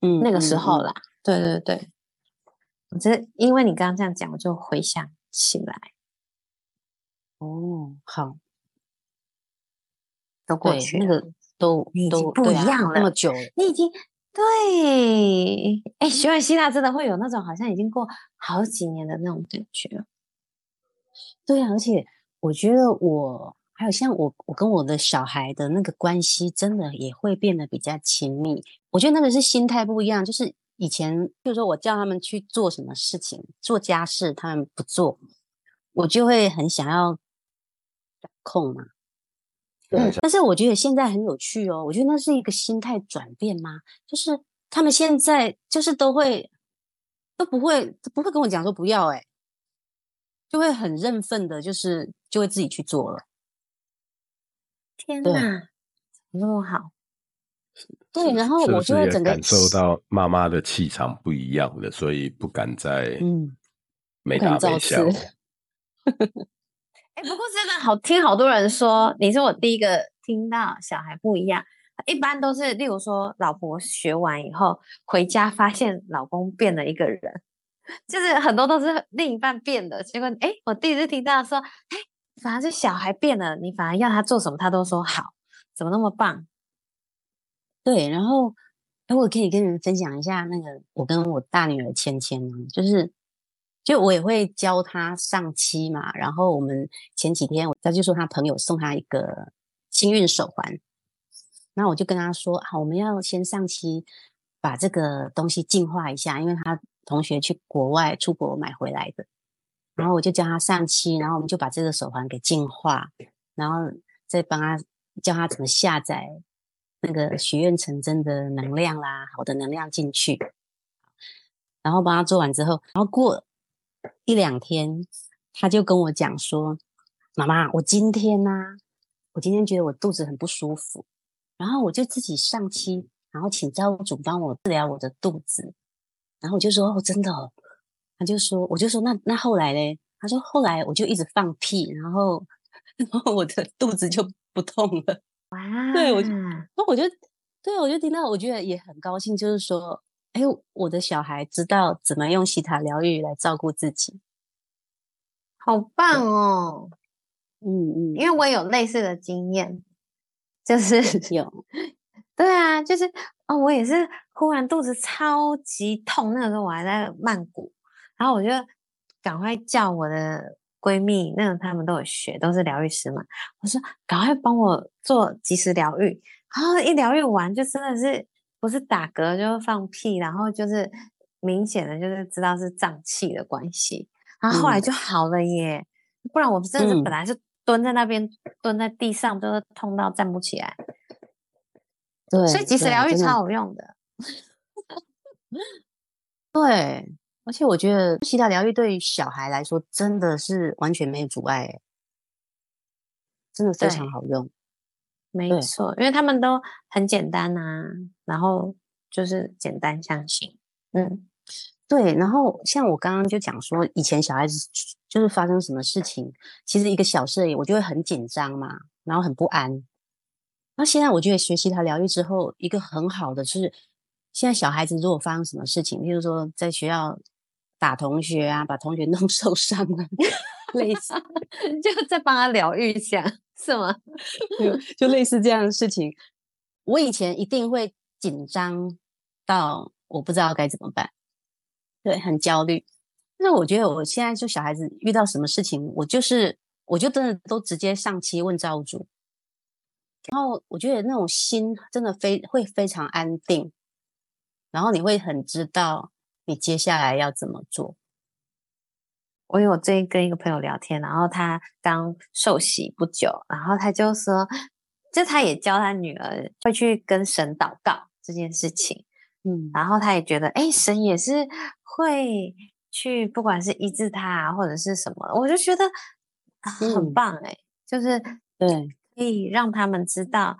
[0.00, 1.90] 嗯，那个时候啦，对对对。
[2.90, 5.74] 我这因为你刚刚这样讲，我就回想起来。
[7.38, 8.36] 哦，好，
[10.46, 13.90] 都过去那个都都不一样了，那么久，你已经
[14.32, 20.04] 对，哎，学完希腊真的会有那种好像已经过好几年的那种感觉。
[21.46, 22.04] 对啊，而且
[22.40, 28.62] 我觉得我还有像我，我跟我的小孩的那个关系，真的也会变得比较亲密。
[28.90, 30.54] 我觉得那个是心态不一样，就是。
[30.76, 35.16] 以前就是说我叫他们去做什么事情，做家事，他们不做，
[35.92, 37.16] 我就会很想要
[38.20, 38.82] 掌控嘛。
[39.88, 40.10] 对。
[40.20, 43.80] 但是我觉得现在很有趣哦，我觉得那是一个心态转变吗？
[44.08, 46.50] 就是他们现在就是都会
[47.36, 49.22] 都不会不会跟我讲说不要，哎，
[50.52, 53.24] 就会很认份的，就是就会自己去做了。
[54.98, 55.70] 天哪，
[56.32, 56.90] 那么好。
[58.12, 63.56] 对，然后我就会整个感受到妈妈的气场不一样了，所以不敢再嗯
[64.22, 65.02] 没大没小。
[66.04, 71.64] 哎，不过真的好听，好多人说你是我第一个听到小孩不一样，
[72.04, 77.42] 一般都是，例如说，老婆学完以后回家，发现老公变了一个人，
[78.06, 80.02] 就是很多都是另一半变的。
[80.02, 81.98] 结果，哎，我第一次听到说，哎，
[82.42, 85.34] 反而是小孩变了，你反而要他做什么，他都说好，
[85.74, 86.46] 怎么那么棒？
[87.84, 88.54] 对，然后，
[89.06, 93.12] 哎，我可以跟你们分享一下那个，我跟我大女儿芊芊呢，就是，
[93.82, 96.12] 就我也会教她上漆嘛。
[96.12, 99.52] 然后我们前几天我，他就说他朋友送他一个
[99.90, 100.78] 幸运手环。
[101.74, 104.04] 那我就跟他说：“好，我们要先上漆，
[104.60, 109.26] 把这个东西净化一下，因为他同学去国外出国买回来的。
[109.94, 113.10] 然后我就教他上漆，然后我们就把这个手环给净化，
[113.54, 113.92] 然后
[114.26, 114.78] 再帮他
[115.22, 116.40] 教他怎么下载
[117.00, 120.38] 那个许愿成真的能量啦，好的能量进去。
[121.82, 123.44] 然后帮他做完之后，然后过
[124.24, 125.06] 一两天，
[125.52, 126.78] 他就跟我讲说
[127.36, 128.50] ：‘妈妈，我今天呢，
[129.32, 131.04] 我今天觉得我肚子很不舒服。’
[131.58, 135.74] 然后我就自己上漆，然后请造物主帮我治疗我的肚子。
[136.42, 137.32] 然后我就说：“哦，真的。”
[138.18, 142.44] 他就说：“我就说那那后来嘞？”他说：“后来我就一直放屁，然后
[142.98, 145.92] 然后我的肚子就不痛了。”哇！
[145.94, 146.28] 对我就
[146.76, 147.02] 那我就
[147.62, 150.02] 对我就听到，我觉得也很高兴，就是说，
[150.32, 154.20] 哎，我的小孩知道怎么用西塔疗愈来照顾自己，
[155.58, 156.90] 好棒哦！
[157.60, 159.82] 嗯嗯，因为我有类似的经验。
[160.64, 161.64] 就是有，
[162.36, 163.04] 对啊，就是
[163.48, 167.72] 哦，我也是忽然肚子超级痛，那个时候我还在曼谷，
[168.16, 168.48] 然后我就
[169.22, 173.22] 赶快叫我的闺蜜，那个他们都有学，都是疗愈师嘛，
[173.60, 176.22] 我说赶快帮我做即时疗愈，
[176.56, 178.26] 然后一疗愈完就真的是
[178.60, 180.90] 不是打嗝就是放屁，然后就是
[181.40, 184.08] 明显的就是知道是胀气的关系，
[184.40, 185.86] 然后后来就好了耶，
[186.32, 187.40] 不然我真的是本来是。
[187.64, 188.28] 蹲在那边，
[188.60, 190.74] 蹲在地上就是痛到站不起来。
[192.28, 193.94] 对，所以即时疗愈超有用的。
[196.52, 201.80] 对，而且我觉得其他疗愈对于小孩来说真的是完全没有阻碍，
[203.52, 204.50] 真的非常好用。
[205.30, 207.84] 没错，因为他们都很简单啊，
[208.24, 208.74] 然后
[209.10, 210.58] 就是简单相信。
[210.92, 211.28] 嗯。
[211.88, 214.66] 对，然后像我刚刚就讲说，以前小孩子
[215.10, 216.32] 就是发生什么事情，
[216.64, 219.84] 其实一个小事而已，我就会很紧张嘛，然后很不安。
[220.76, 223.74] 那现在我觉得学习他疗愈之后，一个很好的是，
[224.32, 227.18] 现在小孩子如果发生什么事情，比如说在学校
[227.78, 230.06] 打同学啊，把同学 弄受伤了，
[230.74, 231.14] 类似，
[231.82, 233.24] 就再帮他疗愈一下，
[233.58, 233.94] 是吗？
[234.96, 236.14] 就类似这样的事情，
[236.84, 238.96] 我以前一定会紧张
[239.44, 241.10] 到我不知道该怎么办。
[242.02, 242.84] 对，很焦虑。
[243.38, 249.06] 但是我觉得我现在就小孩子遇到什么事情，我就是我就真的都直接上期问造物主，
[250.28, 253.72] 然后我觉得那种心真的非会非常安定，
[254.72, 256.10] 然后你会很知道
[256.46, 257.94] 你接下来要怎么做。
[259.46, 264.48] 我有最近跟一个朋友聊天，然后他刚受洗不久，然后他就说，
[265.12, 269.04] 就他也教他女儿会去跟神祷告这件事情，
[269.44, 271.46] 嗯，然后他也觉得，哎，神也是。
[271.94, 272.54] 会
[272.90, 275.84] 去，不管是医治他啊，或者是什么，我就觉得
[276.62, 277.54] 很棒哎，
[277.86, 278.18] 就是
[278.56, 280.56] 对，可以让他们知道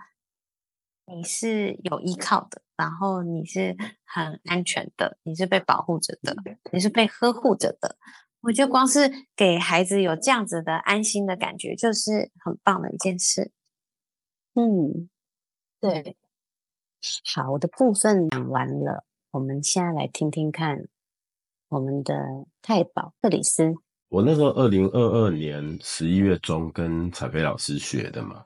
[1.07, 6.37] 你是有依靠的，然后你是很安全的，你是被保护着的，
[6.73, 7.97] 你是被呵护着的。
[8.41, 13.53] 我觉得光是给孩子有这样子的安心的感觉，就是很棒的一件事。
[14.55, 15.09] 嗯，
[15.81, 16.17] 对，
[17.35, 20.89] 好的部分讲完了，我们现在来听听看。
[21.69, 22.15] 我们的
[22.61, 23.73] 太保克里斯，
[24.11, 28.45] 我那时候二零二二年十一月中跟彩飞老师学的嘛。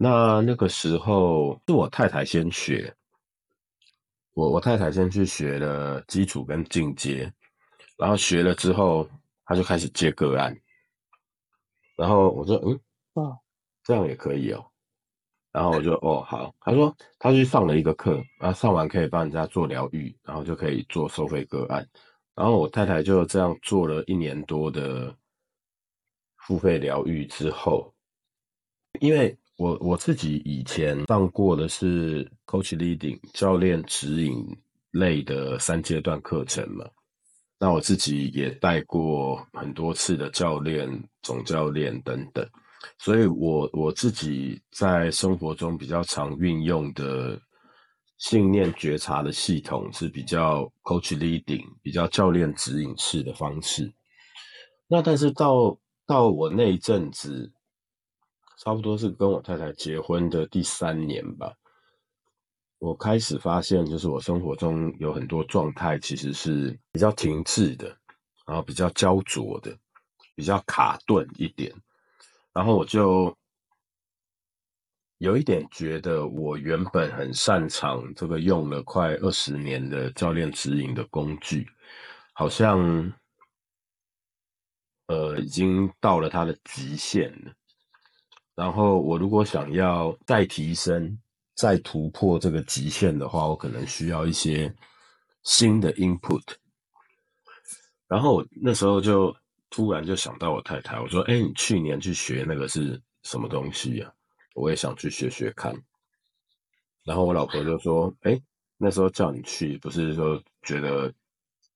[0.00, 2.94] 那那个时候是我太太先学，
[4.32, 7.32] 我我太太先去学了基础跟进阶，
[7.96, 9.08] 然后学了之后，
[9.44, 10.56] 她就开始接个案。
[11.96, 12.80] 然后我说，嗯，
[13.14, 13.36] 哦，
[13.82, 14.64] 这样也可以哦。
[15.50, 16.54] 然后我就，哦，好。
[16.60, 21.84] 她说她去上了一个课，然后上完可以帮人家做疗愈，然后就可以做收费个案。
[22.36, 25.12] 然后我太太就这样做了一年多的
[26.36, 27.92] 付费疗愈之后，
[29.00, 34.56] 因为我我自己以前上过的是 Coach Leading 教练指引
[34.92, 36.86] 类的三阶段课程嘛，
[37.58, 40.88] 那我自己也带过很多次的教练、
[41.22, 42.48] 总教练等等，
[42.98, 47.38] 所以我我自己在生活中比较常运用的。
[48.20, 53.92] 信念觉察的系统是比较 coach leading，比较教练指引式的方式。
[54.88, 57.52] 那但是到到我那一阵子，
[58.58, 61.54] 差不多是跟我太太结婚的第三年吧。
[62.78, 67.96] 我开始发现，就是我生活中有很多状态其实是比较停滞的，
[68.46, 69.76] 然后比较焦灼的，
[70.34, 71.72] 比较卡顿一点，
[72.52, 73.36] 然后我就
[75.18, 81.68] 有一点觉得，我原本很擅长这个用了快二十年的教练指引的工具，
[82.32, 83.12] 好像
[85.06, 87.52] 呃已经到了它的极限了。
[88.58, 91.16] 然后我如果想要再提升，
[91.54, 94.74] 再突破这个极限的话，我可能需要一些
[95.44, 96.42] 新的 input。
[98.08, 99.32] 然后我那时候就
[99.70, 104.12] 突然就想到我太太，我说：“哎，你去年去学那个是什么东西呀？
[104.56, 105.72] 我也想去学学看。”
[107.06, 108.42] 然后我老婆就说：“哎，
[108.76, 111.14] 那时候叫你去，不是说觉得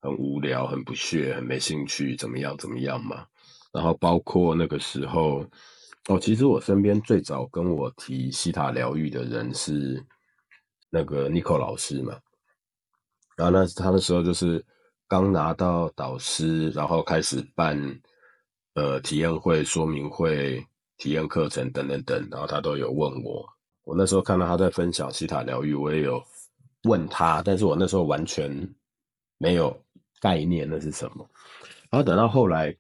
[0.01, 3.25] 很无聊、很不屑、很没兴趣，怎么样怎么样嘛？”
[3.73, 5.47] 然后包括那个时候。
[6.09, 10.05] 哦，其实我身边最早跟我提西塔疗愈的人是
[10.91, 12.19] 那个 Nico 老师嘛，
[13.37, 14.65] 然后那他那时候就是
[15.07, 18.01] 刚拿到导师，然后开始办
[18.75, 23.49] 呃体验会、说明会、体验课程等等等，然后他都有问我。
[23.85, 26.21] 我那时候看到他在分享西塔疗愈，我也有
[26.83, 28.75] 问他，但是我那时候完全
[29.39, 29.81] 没有
[30.21, 31.31] 概念那是什么。
[31.91, 32.77] 然后等到后来，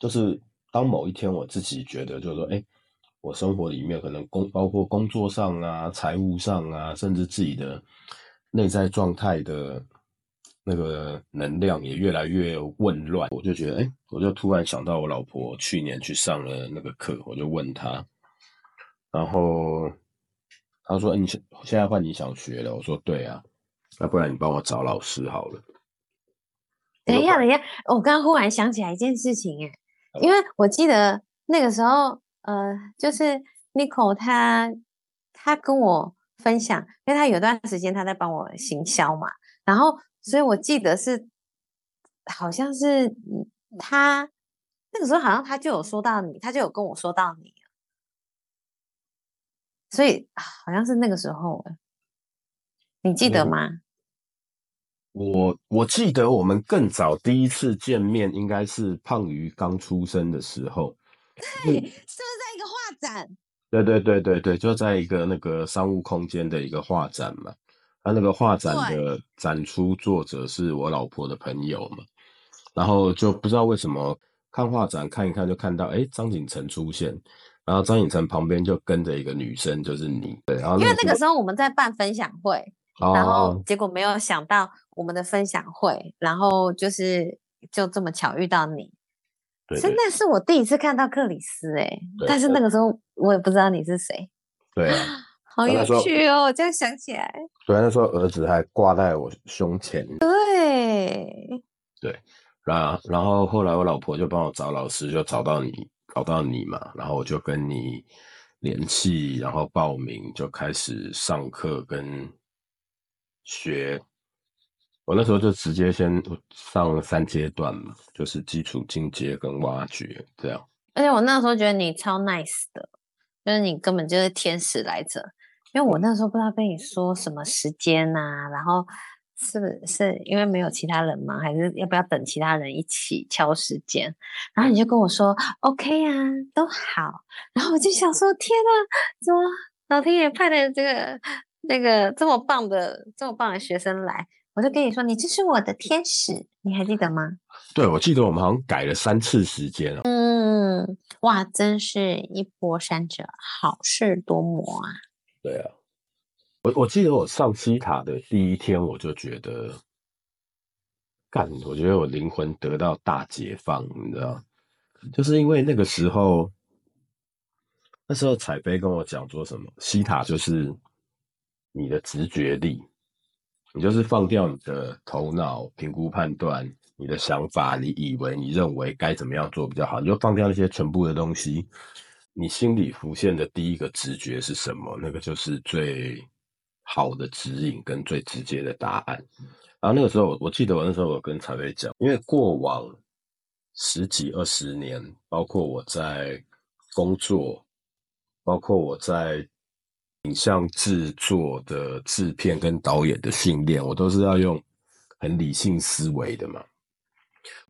[0.00, 0.40] 就是。
[0.70, 2.62] 当某一天我自己觉得，就是说，哎，
[3.20, 7.82] 我生活里面可能工包括工作上啊、财务上啊，甚至自己的
[8.50, 9.82] 内在状态的
[10.62, 18.04] 那个能量也越来越混乱，我就觉得，哎，我就突然想到我老婆去年去上了那个课，我就问她，
[19.10, 19.90] 然后
[20.84, 23.42] 她说，哎，你现现在换你想学了，我说对啊，
[23.98, 25.62] 那不然你帮我找老师好了。
[27.06, 29.72] 等一下，等一下，我刚刚忽然想起来一件事情，哎。
[30.20, 33.24] 因为我记得那个时候，呃，就是
[33.72, 34.70] n i c o 他
[35.32, 39.28] 他跟我分享，因为他有段时间他在帮我行销嘛，
[39.64, 41.28] 然后所以我记得是
[42.26, 43.14] 好像是
[43.78, 44.30] 他
[44.92, 47.54] 那个时候好像他就有说到你，他就有跟我说到你，
[49.90, 51.64] 所以好像是那个时候，
[53.02, 53.80] 你记得吗？
[55.12, 60.94] 我我记得我们更早第一次见面，应该是胖鱼刚出生的时候。
[61.64, 63.28] 对，是不是在一个画展？
[63.70, 67.52] 对对对对对，就在一个那个商务空间的一个画展嘛。
[68.02, 71.98] 他那个画展的展出作者是我老婆的朋友嘛。
[72.74, 74.16] 然后就不知道为什么
[74.50, 77.16] 看画展看一看就看到，哎，张景成出现，
[77.64, 80.38] 然后张景成旁边就跟着一个女生，就是你。
[80.46, 82.64] 对，然后因为那个时候我们在办分享会。
[83.00, 87.38] 然后结果没有想到我们的分享会，然后就是
[87.70, 88.92] 就这么巧遇到你，
[89.80, 94.28] 真的是我第一次看到克里斯哎，但是那个时候我也不知道你是谁，
[94.74, 94.90] 对，
[95.44, 97.32] 好有趣哦，这样想起来，
[97.68, 101.62] 对，那时候儿子还挂在我胸前，对，
[102.00, 102.18] 对，
[102.64, 108.04] 然然后后来我老婆就帮我找老师，就找到你，找到你嘛，然后我就跟你
[108.58, 112.28] 联系，然后报名就开始上课跟。
[113.48, 113.98] 学，
[115.06, 116.22] 我那时候就直接先
[116.54, 120.68] 上了三阶段嘛，就是基础、进阶跟挖掘这样。
[120.92, 122.90] 而且我那时候觉得你超 nice 的，
[123.46, 125.32] 就是你根本就是天使来着。
[125.72, 128.20] 因为我那时候不知道跟你说什么时间呐，
[128.52, 128.86] 然后
[129.38, 131.38] 是不是因为没有其他人吗？
[131.40, 134.14] 还是要不要等其他人一起敲时间？
[134.52, 136.12] 然后你就跟我说 OK 啊，
[136.52, 137.24] 都好。
[137.54, 139.40] 然后我就想说，天呐，怎么
[139.88, 141.18] 老天爷派的这个？
[141.60, 147.22] 那个这么棒的、这么棒的学生来，我就跟你说，你就是我的天使，你还记得吗？
[147.74, 150.00] 对，我记得我们好像改了三次时间哦。
[150.04, 153.24] 嗯，哇，真是一波三折，
[153.60, 154.88] 好事多磨啊！
[155.42, 155.70] 对啊，
[156.62, 159.74] 我我记得我上西塔的第一天，我就觉得，
[161.30, 164.42] 干，我觉得我灵魂得到大解放，你知道，
[165.12, 166.50] 就是因为那个时候，
[168.06, 170.72] 那时候彩飞跟我讲说什么，西塔就是。
[171.78, 172.82] 你的直觉力，
[173.72, 181.68] 你就是放掉你的头脑评估判断，你的想法，你以为你认为该怎么样做比较好，你就放掉那些全部的东西。
[182.32, 184.98] 你心里浮现的第一个直觉是什么？
[185.00, 186.20] 那个就是最
[186.82, 189.16] 好的指引跟最直接的答案。
[189.80, 192.92] 然后那个时候，我记得我那时候我跟彩薇讲，因为过往
[193.74, 196.42] 十几二十年，包括我在
[196.92, 197.64] 工作，
[198.42, 199.48] 包括我在。
[200.22, 204.60] 影像制作的制片跟导演的训练，我都是要用
[205.18, 206.62] 很理性思维的嘛。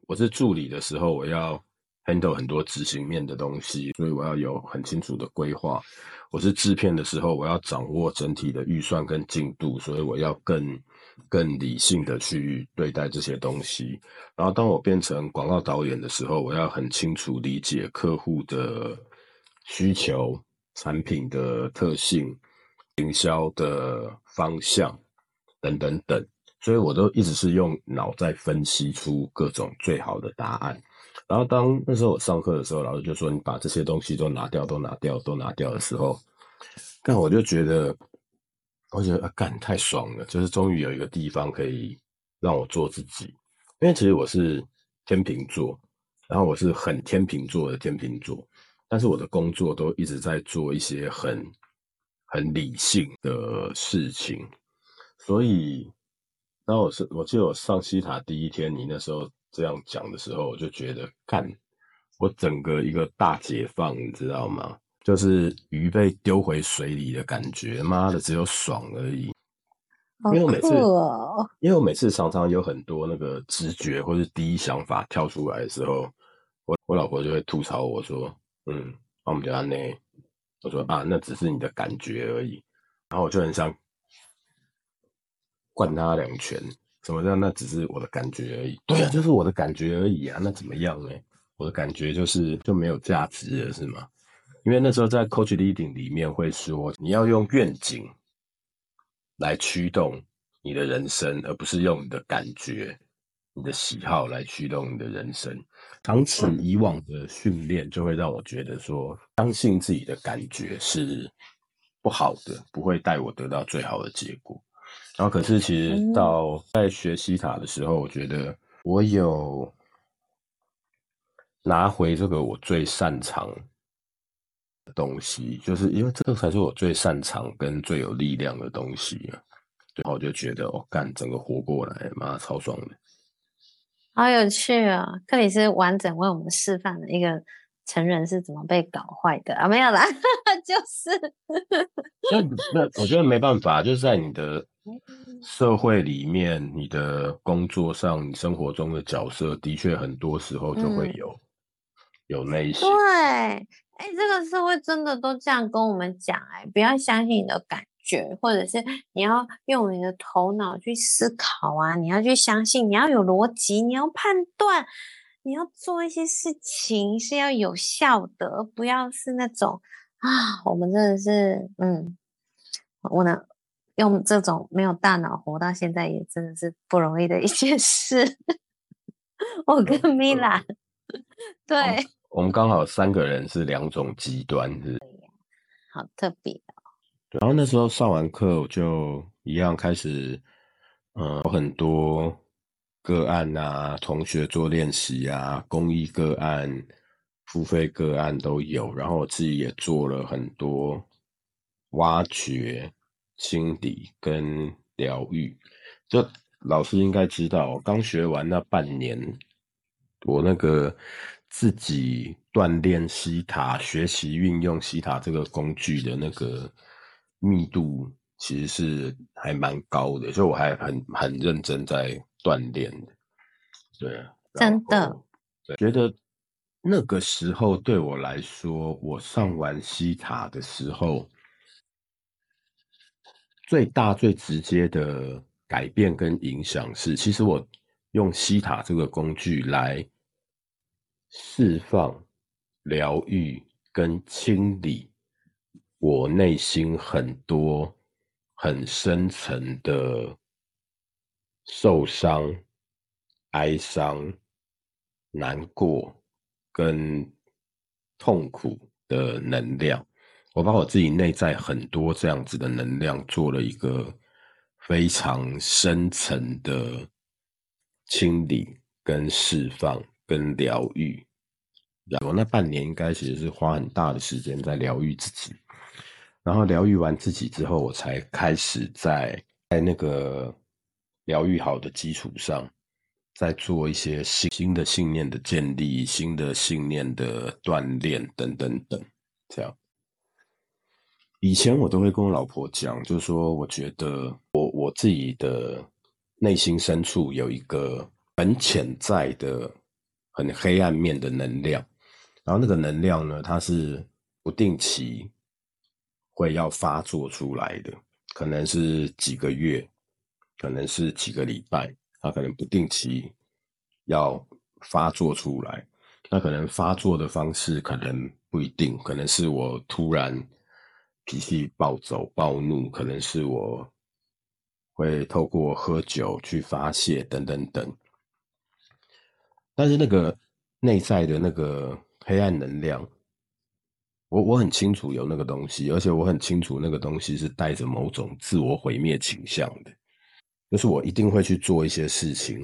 [0.07, 1.62] 我是助理的时候，我要
[2.07, 5.80] handle 很多执行面的东西，所以我要有很清楚的规划。
[6.30, 10.78] 我是制片的时候，我要掌握整体的预算跟进度，所以我要更
[11.28, 14.01] 更理性的去对待这些东西。
[14.34, 18.99] 然后当我变成广告导演的时候，我要很清楚理解客户的
[19.64, 20.38] 需求、
[20.81, 22.35] 产品的特性、
[22.97, 24.99] 营销的方向
[25.61, 26.26] 等等等。
[26.61, 30.83] 所以我都一直是用脑在分析出各种最好的答案。
[31.29, 36.18] 然后当那时候我上课的时候，老师就说：“你把这些东西都拿掉，都拿掉，都拿掉的时候，
[37.03, 37.97] 但我就觉得，
[38.91, 41.97] 我觉得啊，干太爽了，就是终于有一个地方可以
[42.41, 43.26] 让我做自己。
[43.81, 44.64] 因为其实我是
[45.07, 45.79] 天秤座，
[46.29, 48.45] 然后我是很天秤座的天秤座，
[48.89, 51.45] 但是我的工作都一直在做一些很
[52.26, 54.47] 很理性的事情，
[55.18, 55.93] 所以。”
[56.70, 61.51] 那我是，我记得我上西塔第一天，你那时候这样讲的时候，我就觉得，干，
[62.18, 64.76] 我整个一个大解放，你知道吗？
[65.03, 69.32] 就是鱼被丢回水里的感觉，妈的，只有爽而已。
[70.26, 70.68] 因为我每次，
[71.61, 76.07] 因为我每次常常有很多那个直觉或是第一想法跳出来的时候，
[76.66, 78.30] 我我老婆就会吐槽我说，
[78.70, 78.94] 嗯，
[79.24, 79.98] 我们家那，
[80.62, 82.62] 我说啊，那只是你的感觉而已。
[83.08, 83.74] 然后我就很想。
[85.72, 86.60] 灌他两拳，
[87.04, 87.36] 什么叫？
[87.36, 88.76] 那只是我的感觉而已。
[88.84, 90.40] 对啊，就是我的感觉而已啊。
[90.42, 91.10] 那怎么样呢？
[91.56, 94.08] 我的感觉就是就没有价值了，是吗？
[94.64, 98.10] 因为那时候在 Coach Leading 里面会说，你要用愿景
[99.36, 100.20] 来驱动
[100.62, 102.98] 你的人生，而不是用你的感觉、
[103.59, 105.61] 你的喜好来驱动你的人生。
[106.04, 111.28] 长此以往的训练，就会让我觉得说，相信自己的感觉是
[112.00, 114.62] 不好的，不会带我得到最好的结果。
[115.16, 119.74] 然后，可是其实到在学西塔的时候，我觉得我有
[121.64, 123.52] 拿回这个我最擅长
[124.84, 129.42] 的东西，就是因为这个才是我最擅长跟最有力量的东西啊。
[129.96, 132.96] 然后我就觉得，我干整个活过来，妈超爽的，
[134.18, 135.06] 好有趣啊！
[135.26, 137.42] 克里斯完整为我们示范了一个。
[137.90, 139.66] 成人是怎么被搞坏的啊？
[139.66, 140.04] 没有啦，
[140.62, 141.32] 就是
[142.30, 142.42] 那
[142.74, 144.62] 那我觉得没办法，就是在你的
[145.42, 151.34] 社会里面、你的工作上、你生活中的角色，的确很多时候就会有
[152.26, 152.84] 有那些。
[152.84, 153.66] 对，哎，
[154.14, 158.82] 这个社会真的都这样跟我们讲，哎，不要相信你的感觉，或者是
[159.12, 164.86] 你要用你的头脑去思考啊，你要去相信，你要有逻辑，你要判断。
[165.42, 169.80] 你要做一些事情是要有效的，不要是那种
[170.18, 172.18] 啊，我们真的是，嗯，
[173.02, 173.46] 我能
[173.94, 178.36] 用这种没有大脑活到现在，也真的是不容易的一件事。
[179.64, 180.62] 我跟米拉，
[181.66, 184.98] 对，我们刚好三个人是两种极端，是，
[185.94, 186.78] 好特别哦。
[187.31, 190.41] 然后那时候上完课，我就一样开始，
[191.14, 192.37] 嗯，有很多。
[193.01, 196.87] 个案啊，同学做练习啊，公益个案、
[197.47, 198.93] 付费个案都有。
[198.95, 201.03] 然后我自己也做了很多
[201.93, 202.93] 挖掘、
[203.39, 205.59] 清理跟疗愈。
[206.07, 206.29] 就
[206.61, 209.18] 老师应该知道，刚学完那半年，
[210.26, 210.95] 我那个
[211.49, 216.70] 自己锻炼西塔、学习运用西塔这个工具的那个
[217.39, 220.32] 密度，其实是还蛮高的。
[220.32, 222.22] 所以我还很很认真在。
[222.45, 223.12] 锻炼的，
[223.99, 224.24] 对，
[224.55, 225.24] 真的，
[225.66, 226.14] 对，觉得
[226.80, 231.28] 那个时候对我来说，我上完西塔的时候，
[233.66, 237.68] 最大最直接的改变跟影响是，其实我
[238.12, 240.09] 用西塔这个工具来
[241.30, 242.24] 释放、
[242.84, 243.61] 疗愈
[243.93, 245.07] 跟清理
[245.99, 247.94] 我内心很多
[248.55, 250.36] 很深层的。
[251.70, 252.51] 受伤、
[253.51, 254.32] 哀伤、
[255.32, 256.16] 难过
[256.72, 257.30] 跟
[258.16, 260.03] 痛苦的能量，
[260.55, 264.11] 我把我自己内在很多这样子的能量做了一个
[264.78, 267.07] 非常深层的
[268.07, 271.22] 清理、跟释放、跟疗愈。
[272.24, 275.55] 我那半年应该其实是花很大的时间在疗愈自己，
[276.49, 280.55] 然后疗愈完自己之后，我才开始在在那个。
[281.28, 282.66] 疗愈好的基础上，
[283.34, 288.99] 再做一些新新的信念的建立、新的信念的锻炼等等等，
[289.51, 289.76] 这样。
[291.40, 295.84] 以前我都会跟我老婆讲，就是说，我觉得我我自己的
[296.36, 299.70] 内心深处有一个很潜在的、
[300.30, 301.84] 很黑暗面的能量，
[302.42, 304.03] 然后那个能量呢，它是
[304.42, 305.30] 不定期
[306.39, 307.93] 会要发作出来的，
[308.32, 309.84] 可能是几个月，
[310.57, 313.32] 可能是几个礼拜，它可能不定期
[314.05, 314.47] 要
[314.82, 315.84] 发作出来。
[316.30, 320.32] 那可能发作的方式可能不一定，可能是我突然
[321.24, 323.93] 脾气暴走、暴怒，可能是我
[324.93, 327.97] 会透过喝酒去发泄，等等等。
[329.74, 330.39] 但是那个
[330.78, 333.05] 内在的那个黑暗能量，
[334.29, 339.91] 我我很清楚有那个东西，而且我很清楚那个东西是带着某种自我毁灭倾向的，
[340.70, 342.59] 就是我一定会去做一些事情，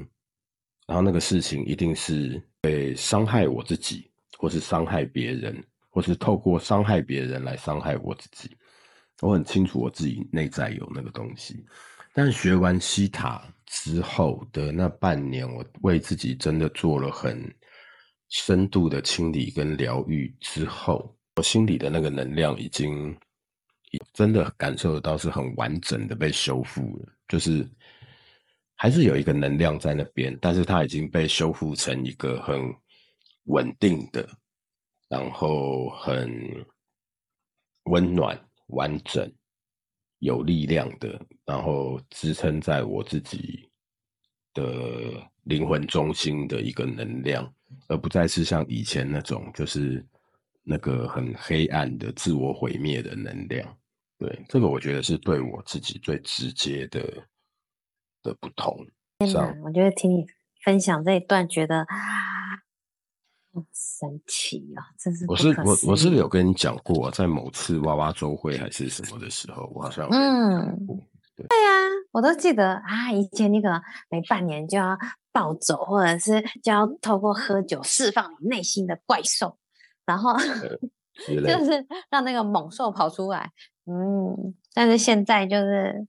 [0.86, 2.42] 然后那个事情一定是。
[2.64, 8.56] 会伤害我自己，或是伤害别人，或是透过伤害别人来伤害我自己。
[9.20, 11.62] 我很清楚我自己内在有那个东西，
[12.14, 17.38] 但学完西塔之后的那半年，我为自己真的做了很
[18.30, 23.16] 深度的清理跟疗愈之后，我心里的那个能量已经
[24.12, 27.68] 真的感受得到是很完整的被修复了，就是。
[28.76, 32.60] 还是有一个能量在那边，但是它已经被修复成一个很
[33.44, 34.28] 稳定的，
[35.08, 36.28] 然后很
[37.84, 39.32] 温暖、完整、
[40.18, 43.70] 有力量的，然后支撑在我自己
[44.52, 47.50] 的灵魂中心的一个能量，
[47.86, 50.04] 而不再是像以前那种就是
[50.64, 53.76] 那个很黑暗的自我毁灭的能量。
[54.18, 57.00] 对，这个我觉得是对我自己最直接的。
[58.24, 58.74] 的不同，
[59.18, 59.54] 天哪！
[59.62, 60.24] 我觉得听你
[60.64, 61.96] 分享这一段，觉得啊
[63.70, 64.80] 神奇啊！
[64.98, 70.74] 真是我是我我是有跟你讲过，在某次娃娃周会还是什么的时候，我好像嗯，
[71.36, 71.70] 对对呀，
[72.12, 73.12] 我都记得啊。
[73.12, 74.96] 以前你可能每半年就要
[75.30, 79.58] 暴走，或者是就要透过喝酒释放你内心的怪兽，
[80.04, 80.32] 然后
[81.26, 83.50] 就是让那个猛兽跑出来。
[83.86, 86.06] 嗯，但是现在就是。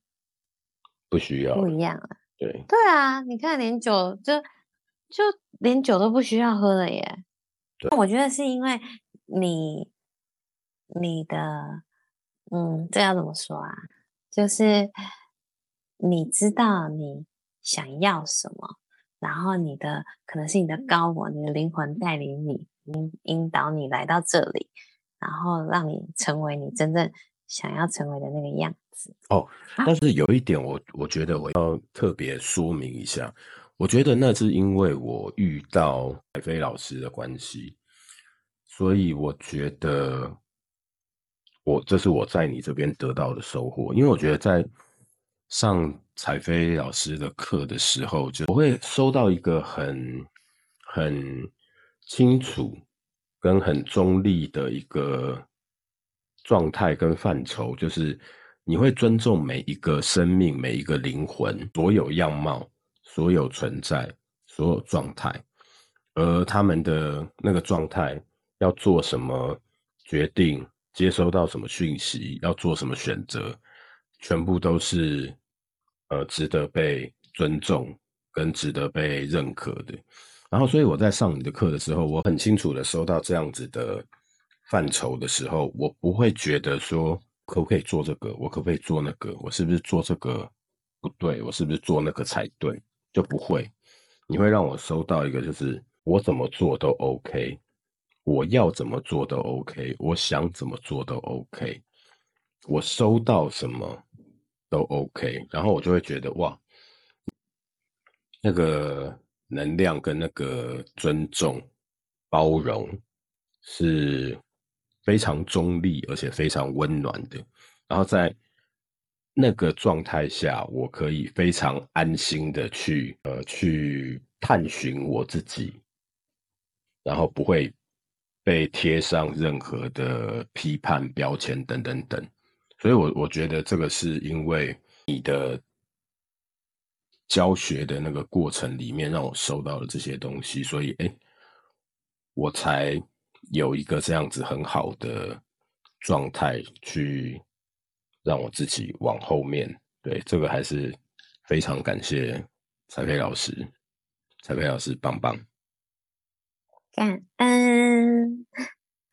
[1.08, 5.24] 不需要不一样了，对对啊，你看连酒就就
[5.60, 7.24] 连酒都不需要喝了耶。
[7.78, 8.82] 对，我觉得是因为
[9.28, 9.90] 你
[11.00, 11.84] 你的
[12.52, 13.72] 嗯，这要怎么说啊？
[14.30, 14.90] 就是
[15.98, 17.26] 你知道你
[17.62, 18.78] 想要什么，
[19.20, 24.70] 然后你的可能是你的高我，你的灵魂带领你引引导你来到这里，
[25.20, 27.12] 然后让你成为你真正
[27.48, 29.16] 想要成为的那个样子。
[29.30, 33.34] 哦，但是有一点，我我觉得我要特别说明一下，
[33.78, 37.76] 我觉得那是因为我遇到海飞老师的关系，
[38.64, 40.32] 所以我觉得
[41.64, 44.66] 我这是我在你这边得到的收获，因为我觉得在
[45.50, 50.26] 上彩飞老师的课的时候，就我会收到一个很
[50.88, 51.52] 很
[52.06, 52.78] 清楚
[53.40, 55.42] 跟很中立的一个
[56.44, 58.20] 状态跟范畴，就是。
[58.68, 62.68] 你会尊重每一个生命、每一个灵魂、所有样貌、
[63.04, 64.12] 所有存在、
[64.48, 65.40] 所有状态，
[66.16, 68.20] 而他们的那个状态
[68.58, 69.56] 要做什么
[70.04, 73.56] 决定、接收到什么讯息、要做什么选择，
[74.18, 75.32] 全部都是
[76.08, 77.96] 呃值得被尊重
[78.32, 79.94] 跟值得被认可的。
[80.50, 84.04] 然后，所以我在上你的课的时候，我很清楚的收到这样子的
[84.70, 87.20] 范畴的时候，我不会觉得说。
[87.48, 88.34] 可不可以做这个？
[88.40, 89.32] 我可不可以做那个？
[89.40, 90.50] 我是不是做这个
[91.00, 91.44] 不对？
[91.44, 92.82] 我是不是做那个才对？
[93.14, 93.72] 就不会。
[94.28, 97.60] 你会让我收到一个，就是我怎么做都 OK，
[98.24, 101.80] 我要怎么做都 OK，我想怎么做都 OK，
[102.68, 103.96] 我收到什么
[104.68, 106.60] 都 OK，然后我就会觉得哇，
[108.42, 109.16] 那个
[109.48, 111.62] 能量跟那个尊重、
[112.30, 112.90] 包容
[113.62, 114.38] 是。
[115.06, 117.38] 非常中立，而且非常温暖的。
[117.88, 118.36] 然后在
[119.36, 125.80] 那个状态下，我可以非常安心的去呃去探寻我自己，
[127.04, 127.72] 然后不会
[128.44, 132.28] 被贴上任何的批判标签等等等。
[132.80, 134.76] 所以，我我觉得这个是因为
[135.06, 135.62] 你的
[137.28, 141.16] 教学的那个过程里面，让我收到了这些东西，所以哎，
[142.34, 143.02] 我才。
[143.52, 145.40] 有一个这样子很好的
[146.00, 147.40] 状态，去
[148.24, 149.80] 让我自己往后面。
[150.02, 150.92] 对这个还是
[151.44, 152.44] 非常感谢
[152.88, 153.72] 彩培老师，
[154.42, 155.40] 彩培老师棒棒。
[156.92, 158.48] 感恩。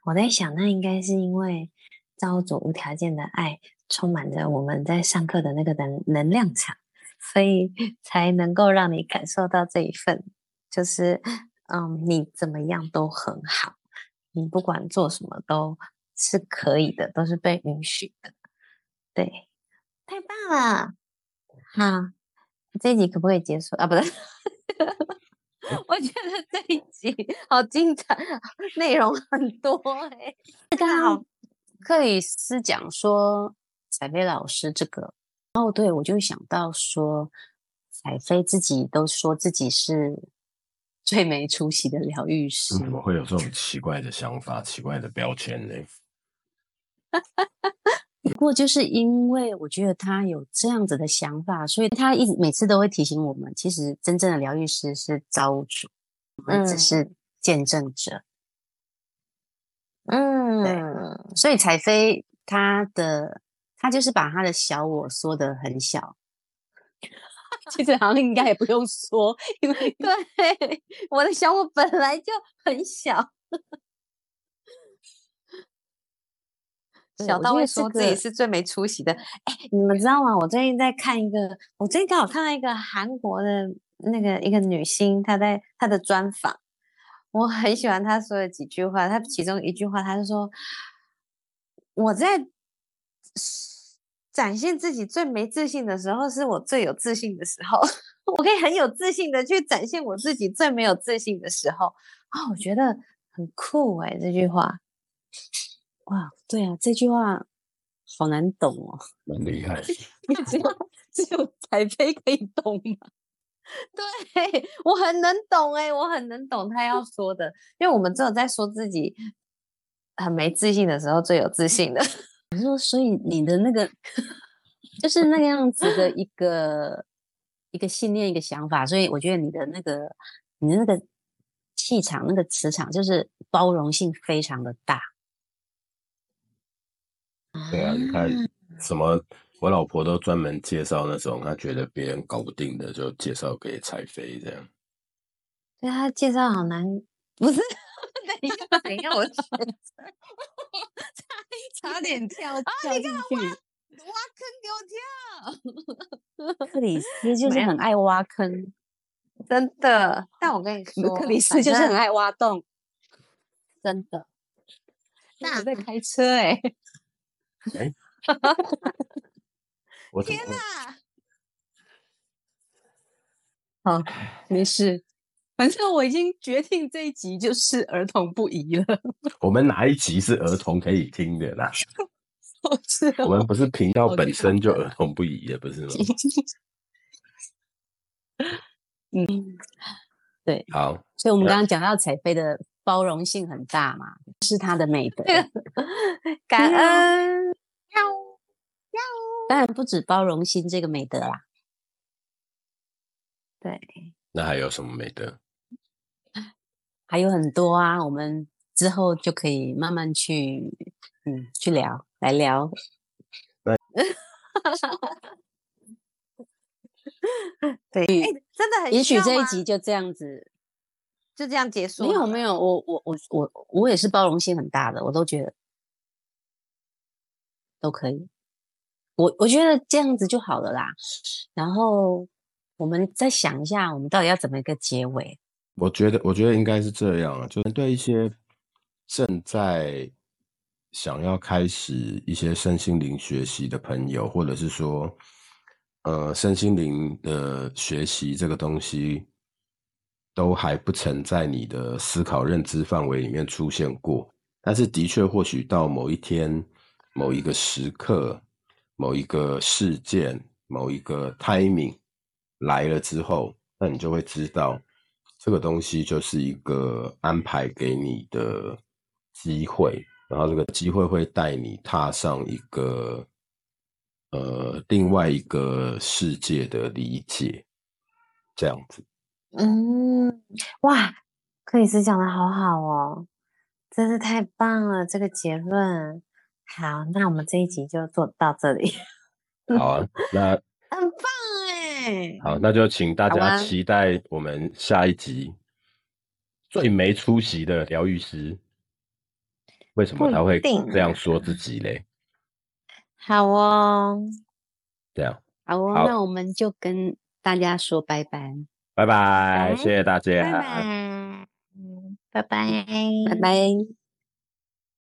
[0.07, 1.71] 我在想，那应该是因为
[2.17, 3.61] 朝主无条件的爱
[3.91, 6.79] 充满着我们在上课的那个能能量场，
[7.23, 10.25] 所以 才能够让你感受到这一份，
[10.71, 11.23] 就是
[11.73, 13.75] 嗯，你怎么样都很好。
[14.33, 15.79] 你不管做什么都
[16.17, 18.33] 是可以的，都是被允许的。
[19.15, 19.49] 对，
[20.07, 20.95] 太棒了！
[21.75, 22.13] 好，
[22.81, 23.87] 这一集可不可以结束啊？
[23.87, 24.03] 不对，
[25.87, 28.17] 我觉得这一集好精彩，
[28.77, 29.77] 内容很多
[30.11, 30.35] 哎、
[30.77, 31.25] 刚好
[31.81, 33.55] 克里斯讲说
[33.91, 35.15] 彩飞老师这个，
[35.55, 37.31] 哦，对我就想到说，
[37.91, 40.23] 彩飞自己都说自己是
[41.05, 45.75] 最没出息的疗愈师，怎么会有这种 奇怪的想法、奇怪的标签呢？
[48.23, 55.91] 不过就是因为我觉得他有这样子的想法，所以他一直每次都会提醒我们，其实真正的疗愈师是造物主，
[56.37, 58.23] 我们只嗯是见证者。
[60.07, 63.42] 嗯，对所以彩飞他的
[63.83, 66.17] 他就是把他的小我缩得很小，
[67.69, 72.33] 其实好像应该也不用说，因为 对，我的小我本来就
[72.65, 73.33] 很小，
[77.27, 79.13] 小到会说自己是最没出息的。
[79.13, 80.39] 哎，你们知道吗？
[80.39, 83.69] 我最近在看一个，我最近刚好看到一个韩国的
[83.99, 86.61] 那个一个女星，她在她的专访，
[87.33, 89.09] 我很喜欢她说的几句话。
[89.09, 90.49] 她其中一句话，她就说
[91.95, 92.47] ：“我在
[94.33, 97.79] 展现自己最没自信的时候，是我最有自信的时候。
[98.25, 101.87] 我可以很有自信的去展现我自己最没有自信的时候。”
[102.31, 102.97] 啊，我觉得
[103.31, 104.79] 很酷哎、这句话。
[106.07, 107.45] 哇，对啊，这句话
[108.19, 109.81] 好难懂哦，蛮厉害，
[110.47, 113.09] 只有只有彩飞可以懂吗？
[113.95, 119.15] 对我很能懂哎、我很能懂他要说的，因为我们只有在说自己
[120.17, 122.01] 很没自信的时候最有自信的。
[122.53, 123.89] 我说，所以你的那个
[125.01, 127.07] 就是那个样子的一个
[127.71, 130.15] 一个信念、一个想法，所以我觉得你的那个
[130.59, 131.03] 你的那个
[131.75, 135.01] 气场、那个磁场，就是包容性非常的大。
[137.71, 138.29] 对啊，你看
[138.79, 139.23] 什么，
[139.61, 144.69] 我老婆都专门介绍那种她觉得别人搞不定的，就介绍给彩飞这样。
[145.81, 146.85] 对他介绍好难，
[147.37, 147.61] 不是？
[148.49, 149.33] 等一下，等 一下，我选
[151.81, 153.11] 差点跳跳进去。
[153.93, 154.79] 挖坑给我
[156.57, 158.73] 跳，克里斯就 是很爱挖坑，
[159.49, 160.29] 真的。
[160.41, 162.65] 但我跟你说，克里斯就是很爱挖洞。
[163.83, 164.27] 真的。
[165.41, 166.61] 那我在开车哎、
[170.13, 170.99] 我怎么会哪！
[173.85, 173.99] 好，
[174.49, 175.05] 没事，
[175.57, 178.85] 反正我已经决定这一集就是儿童不宜了。
[179.41, 181.71] 我们哪一集是儿童可以听的啦？
[182.63, 185.93] 哦是我们不是频道哦本身就儿童不宜的，不是吗？
[189.11, 189.27] 嗯，
[190.45, 194.07] 对，好，所以我们刚刚讲到彩飞的包容性很大嘛，
[194.47, 195.25] 是她的美德。
[196.49, 197.53] 感对啊恩。
[199.49, 201.45] 当然不止包容心这个美德啦，
[203.61, 203.79] 对，
[204.31, 205.41] 那还有什么美德？
[207.13, 210.73] 还有很多啊，我们之后就可以慢慢去，
[211.27, 212.71] 嗯，去聊，来聊。
[217.93, 218.07] 对，哎、
[218.55, 220.51] 真的很也许这一集就这样子，
[221.37, 222.05] 就这样结束。
[222.05, 225.53] 没有没，有，我我我我我也是包容性很大的，我都觉得
[227.79, 228.27] 都可以。
[229.17, 230.87] 我我觉得这样子就好了啦。
[231.53, 232.27] 然后
[232.79, 235.39] 我们再想一下，我们到底要怎么一个结尾？
[235.77, 238.31] 我觉得，我觉得应该是这样啊，就是对一些
[239.07, 240.11] 正在
[240.93, 245.11] 想要开始一些身心灵学习的朋友，或者是说，
[246.03, 249.27] 呃，身心灵的学习这个东西
[250.35, 254.29] 都还不曾在你的思考认知范围里面出现过，
[254.61, 256.63] 但是的确，或许到某一天、
[257.15, 258.39] 某一个时刻、
[258.97, 261.97] 某一个事件、某一个 timing
[262.59, 264.79] 来了之后，那你就会知道。
[265.45, 268.79] 这个东西就是一个安排给你的
[269.33, 273.27] 机会，然后这个机会会带你踏上一个
[274.31, 277.67] 呃另外一个世界的理解，
[278.55, 279.05] 这样子。
[279.59, 280.45] 嗯，
[280.83, 281.13] 哇，
[281.65, 283.27] 克里斯讲的好好哦，
[283.91, 286.23] 真是太棒了，这个结论。
[286.65, 288.93] 好，那我们这一集就做到这里，
[289.77, 290.51] 好啊，那
[290.89, 291.27] 很棒
[291.62, 291.62] 哎。
[292.43, 295.53] 好，那就请大家期待我们下一集
[296.69, 298.59] 最没出息的疗愈师。
[299.95, 302.05] 为什么他会这样说自己嘞？
[303.17, 304.19] 好哦，
[305.15, 308.55] 这样，好哦，好那我们就跟大家说拜拜，
[308.95, 310.83] 拜拜，拜谢谢大家，拜拜，
[311.77, 312.85] 嗯拜拜，
[313.29, 314.02] 拜拜。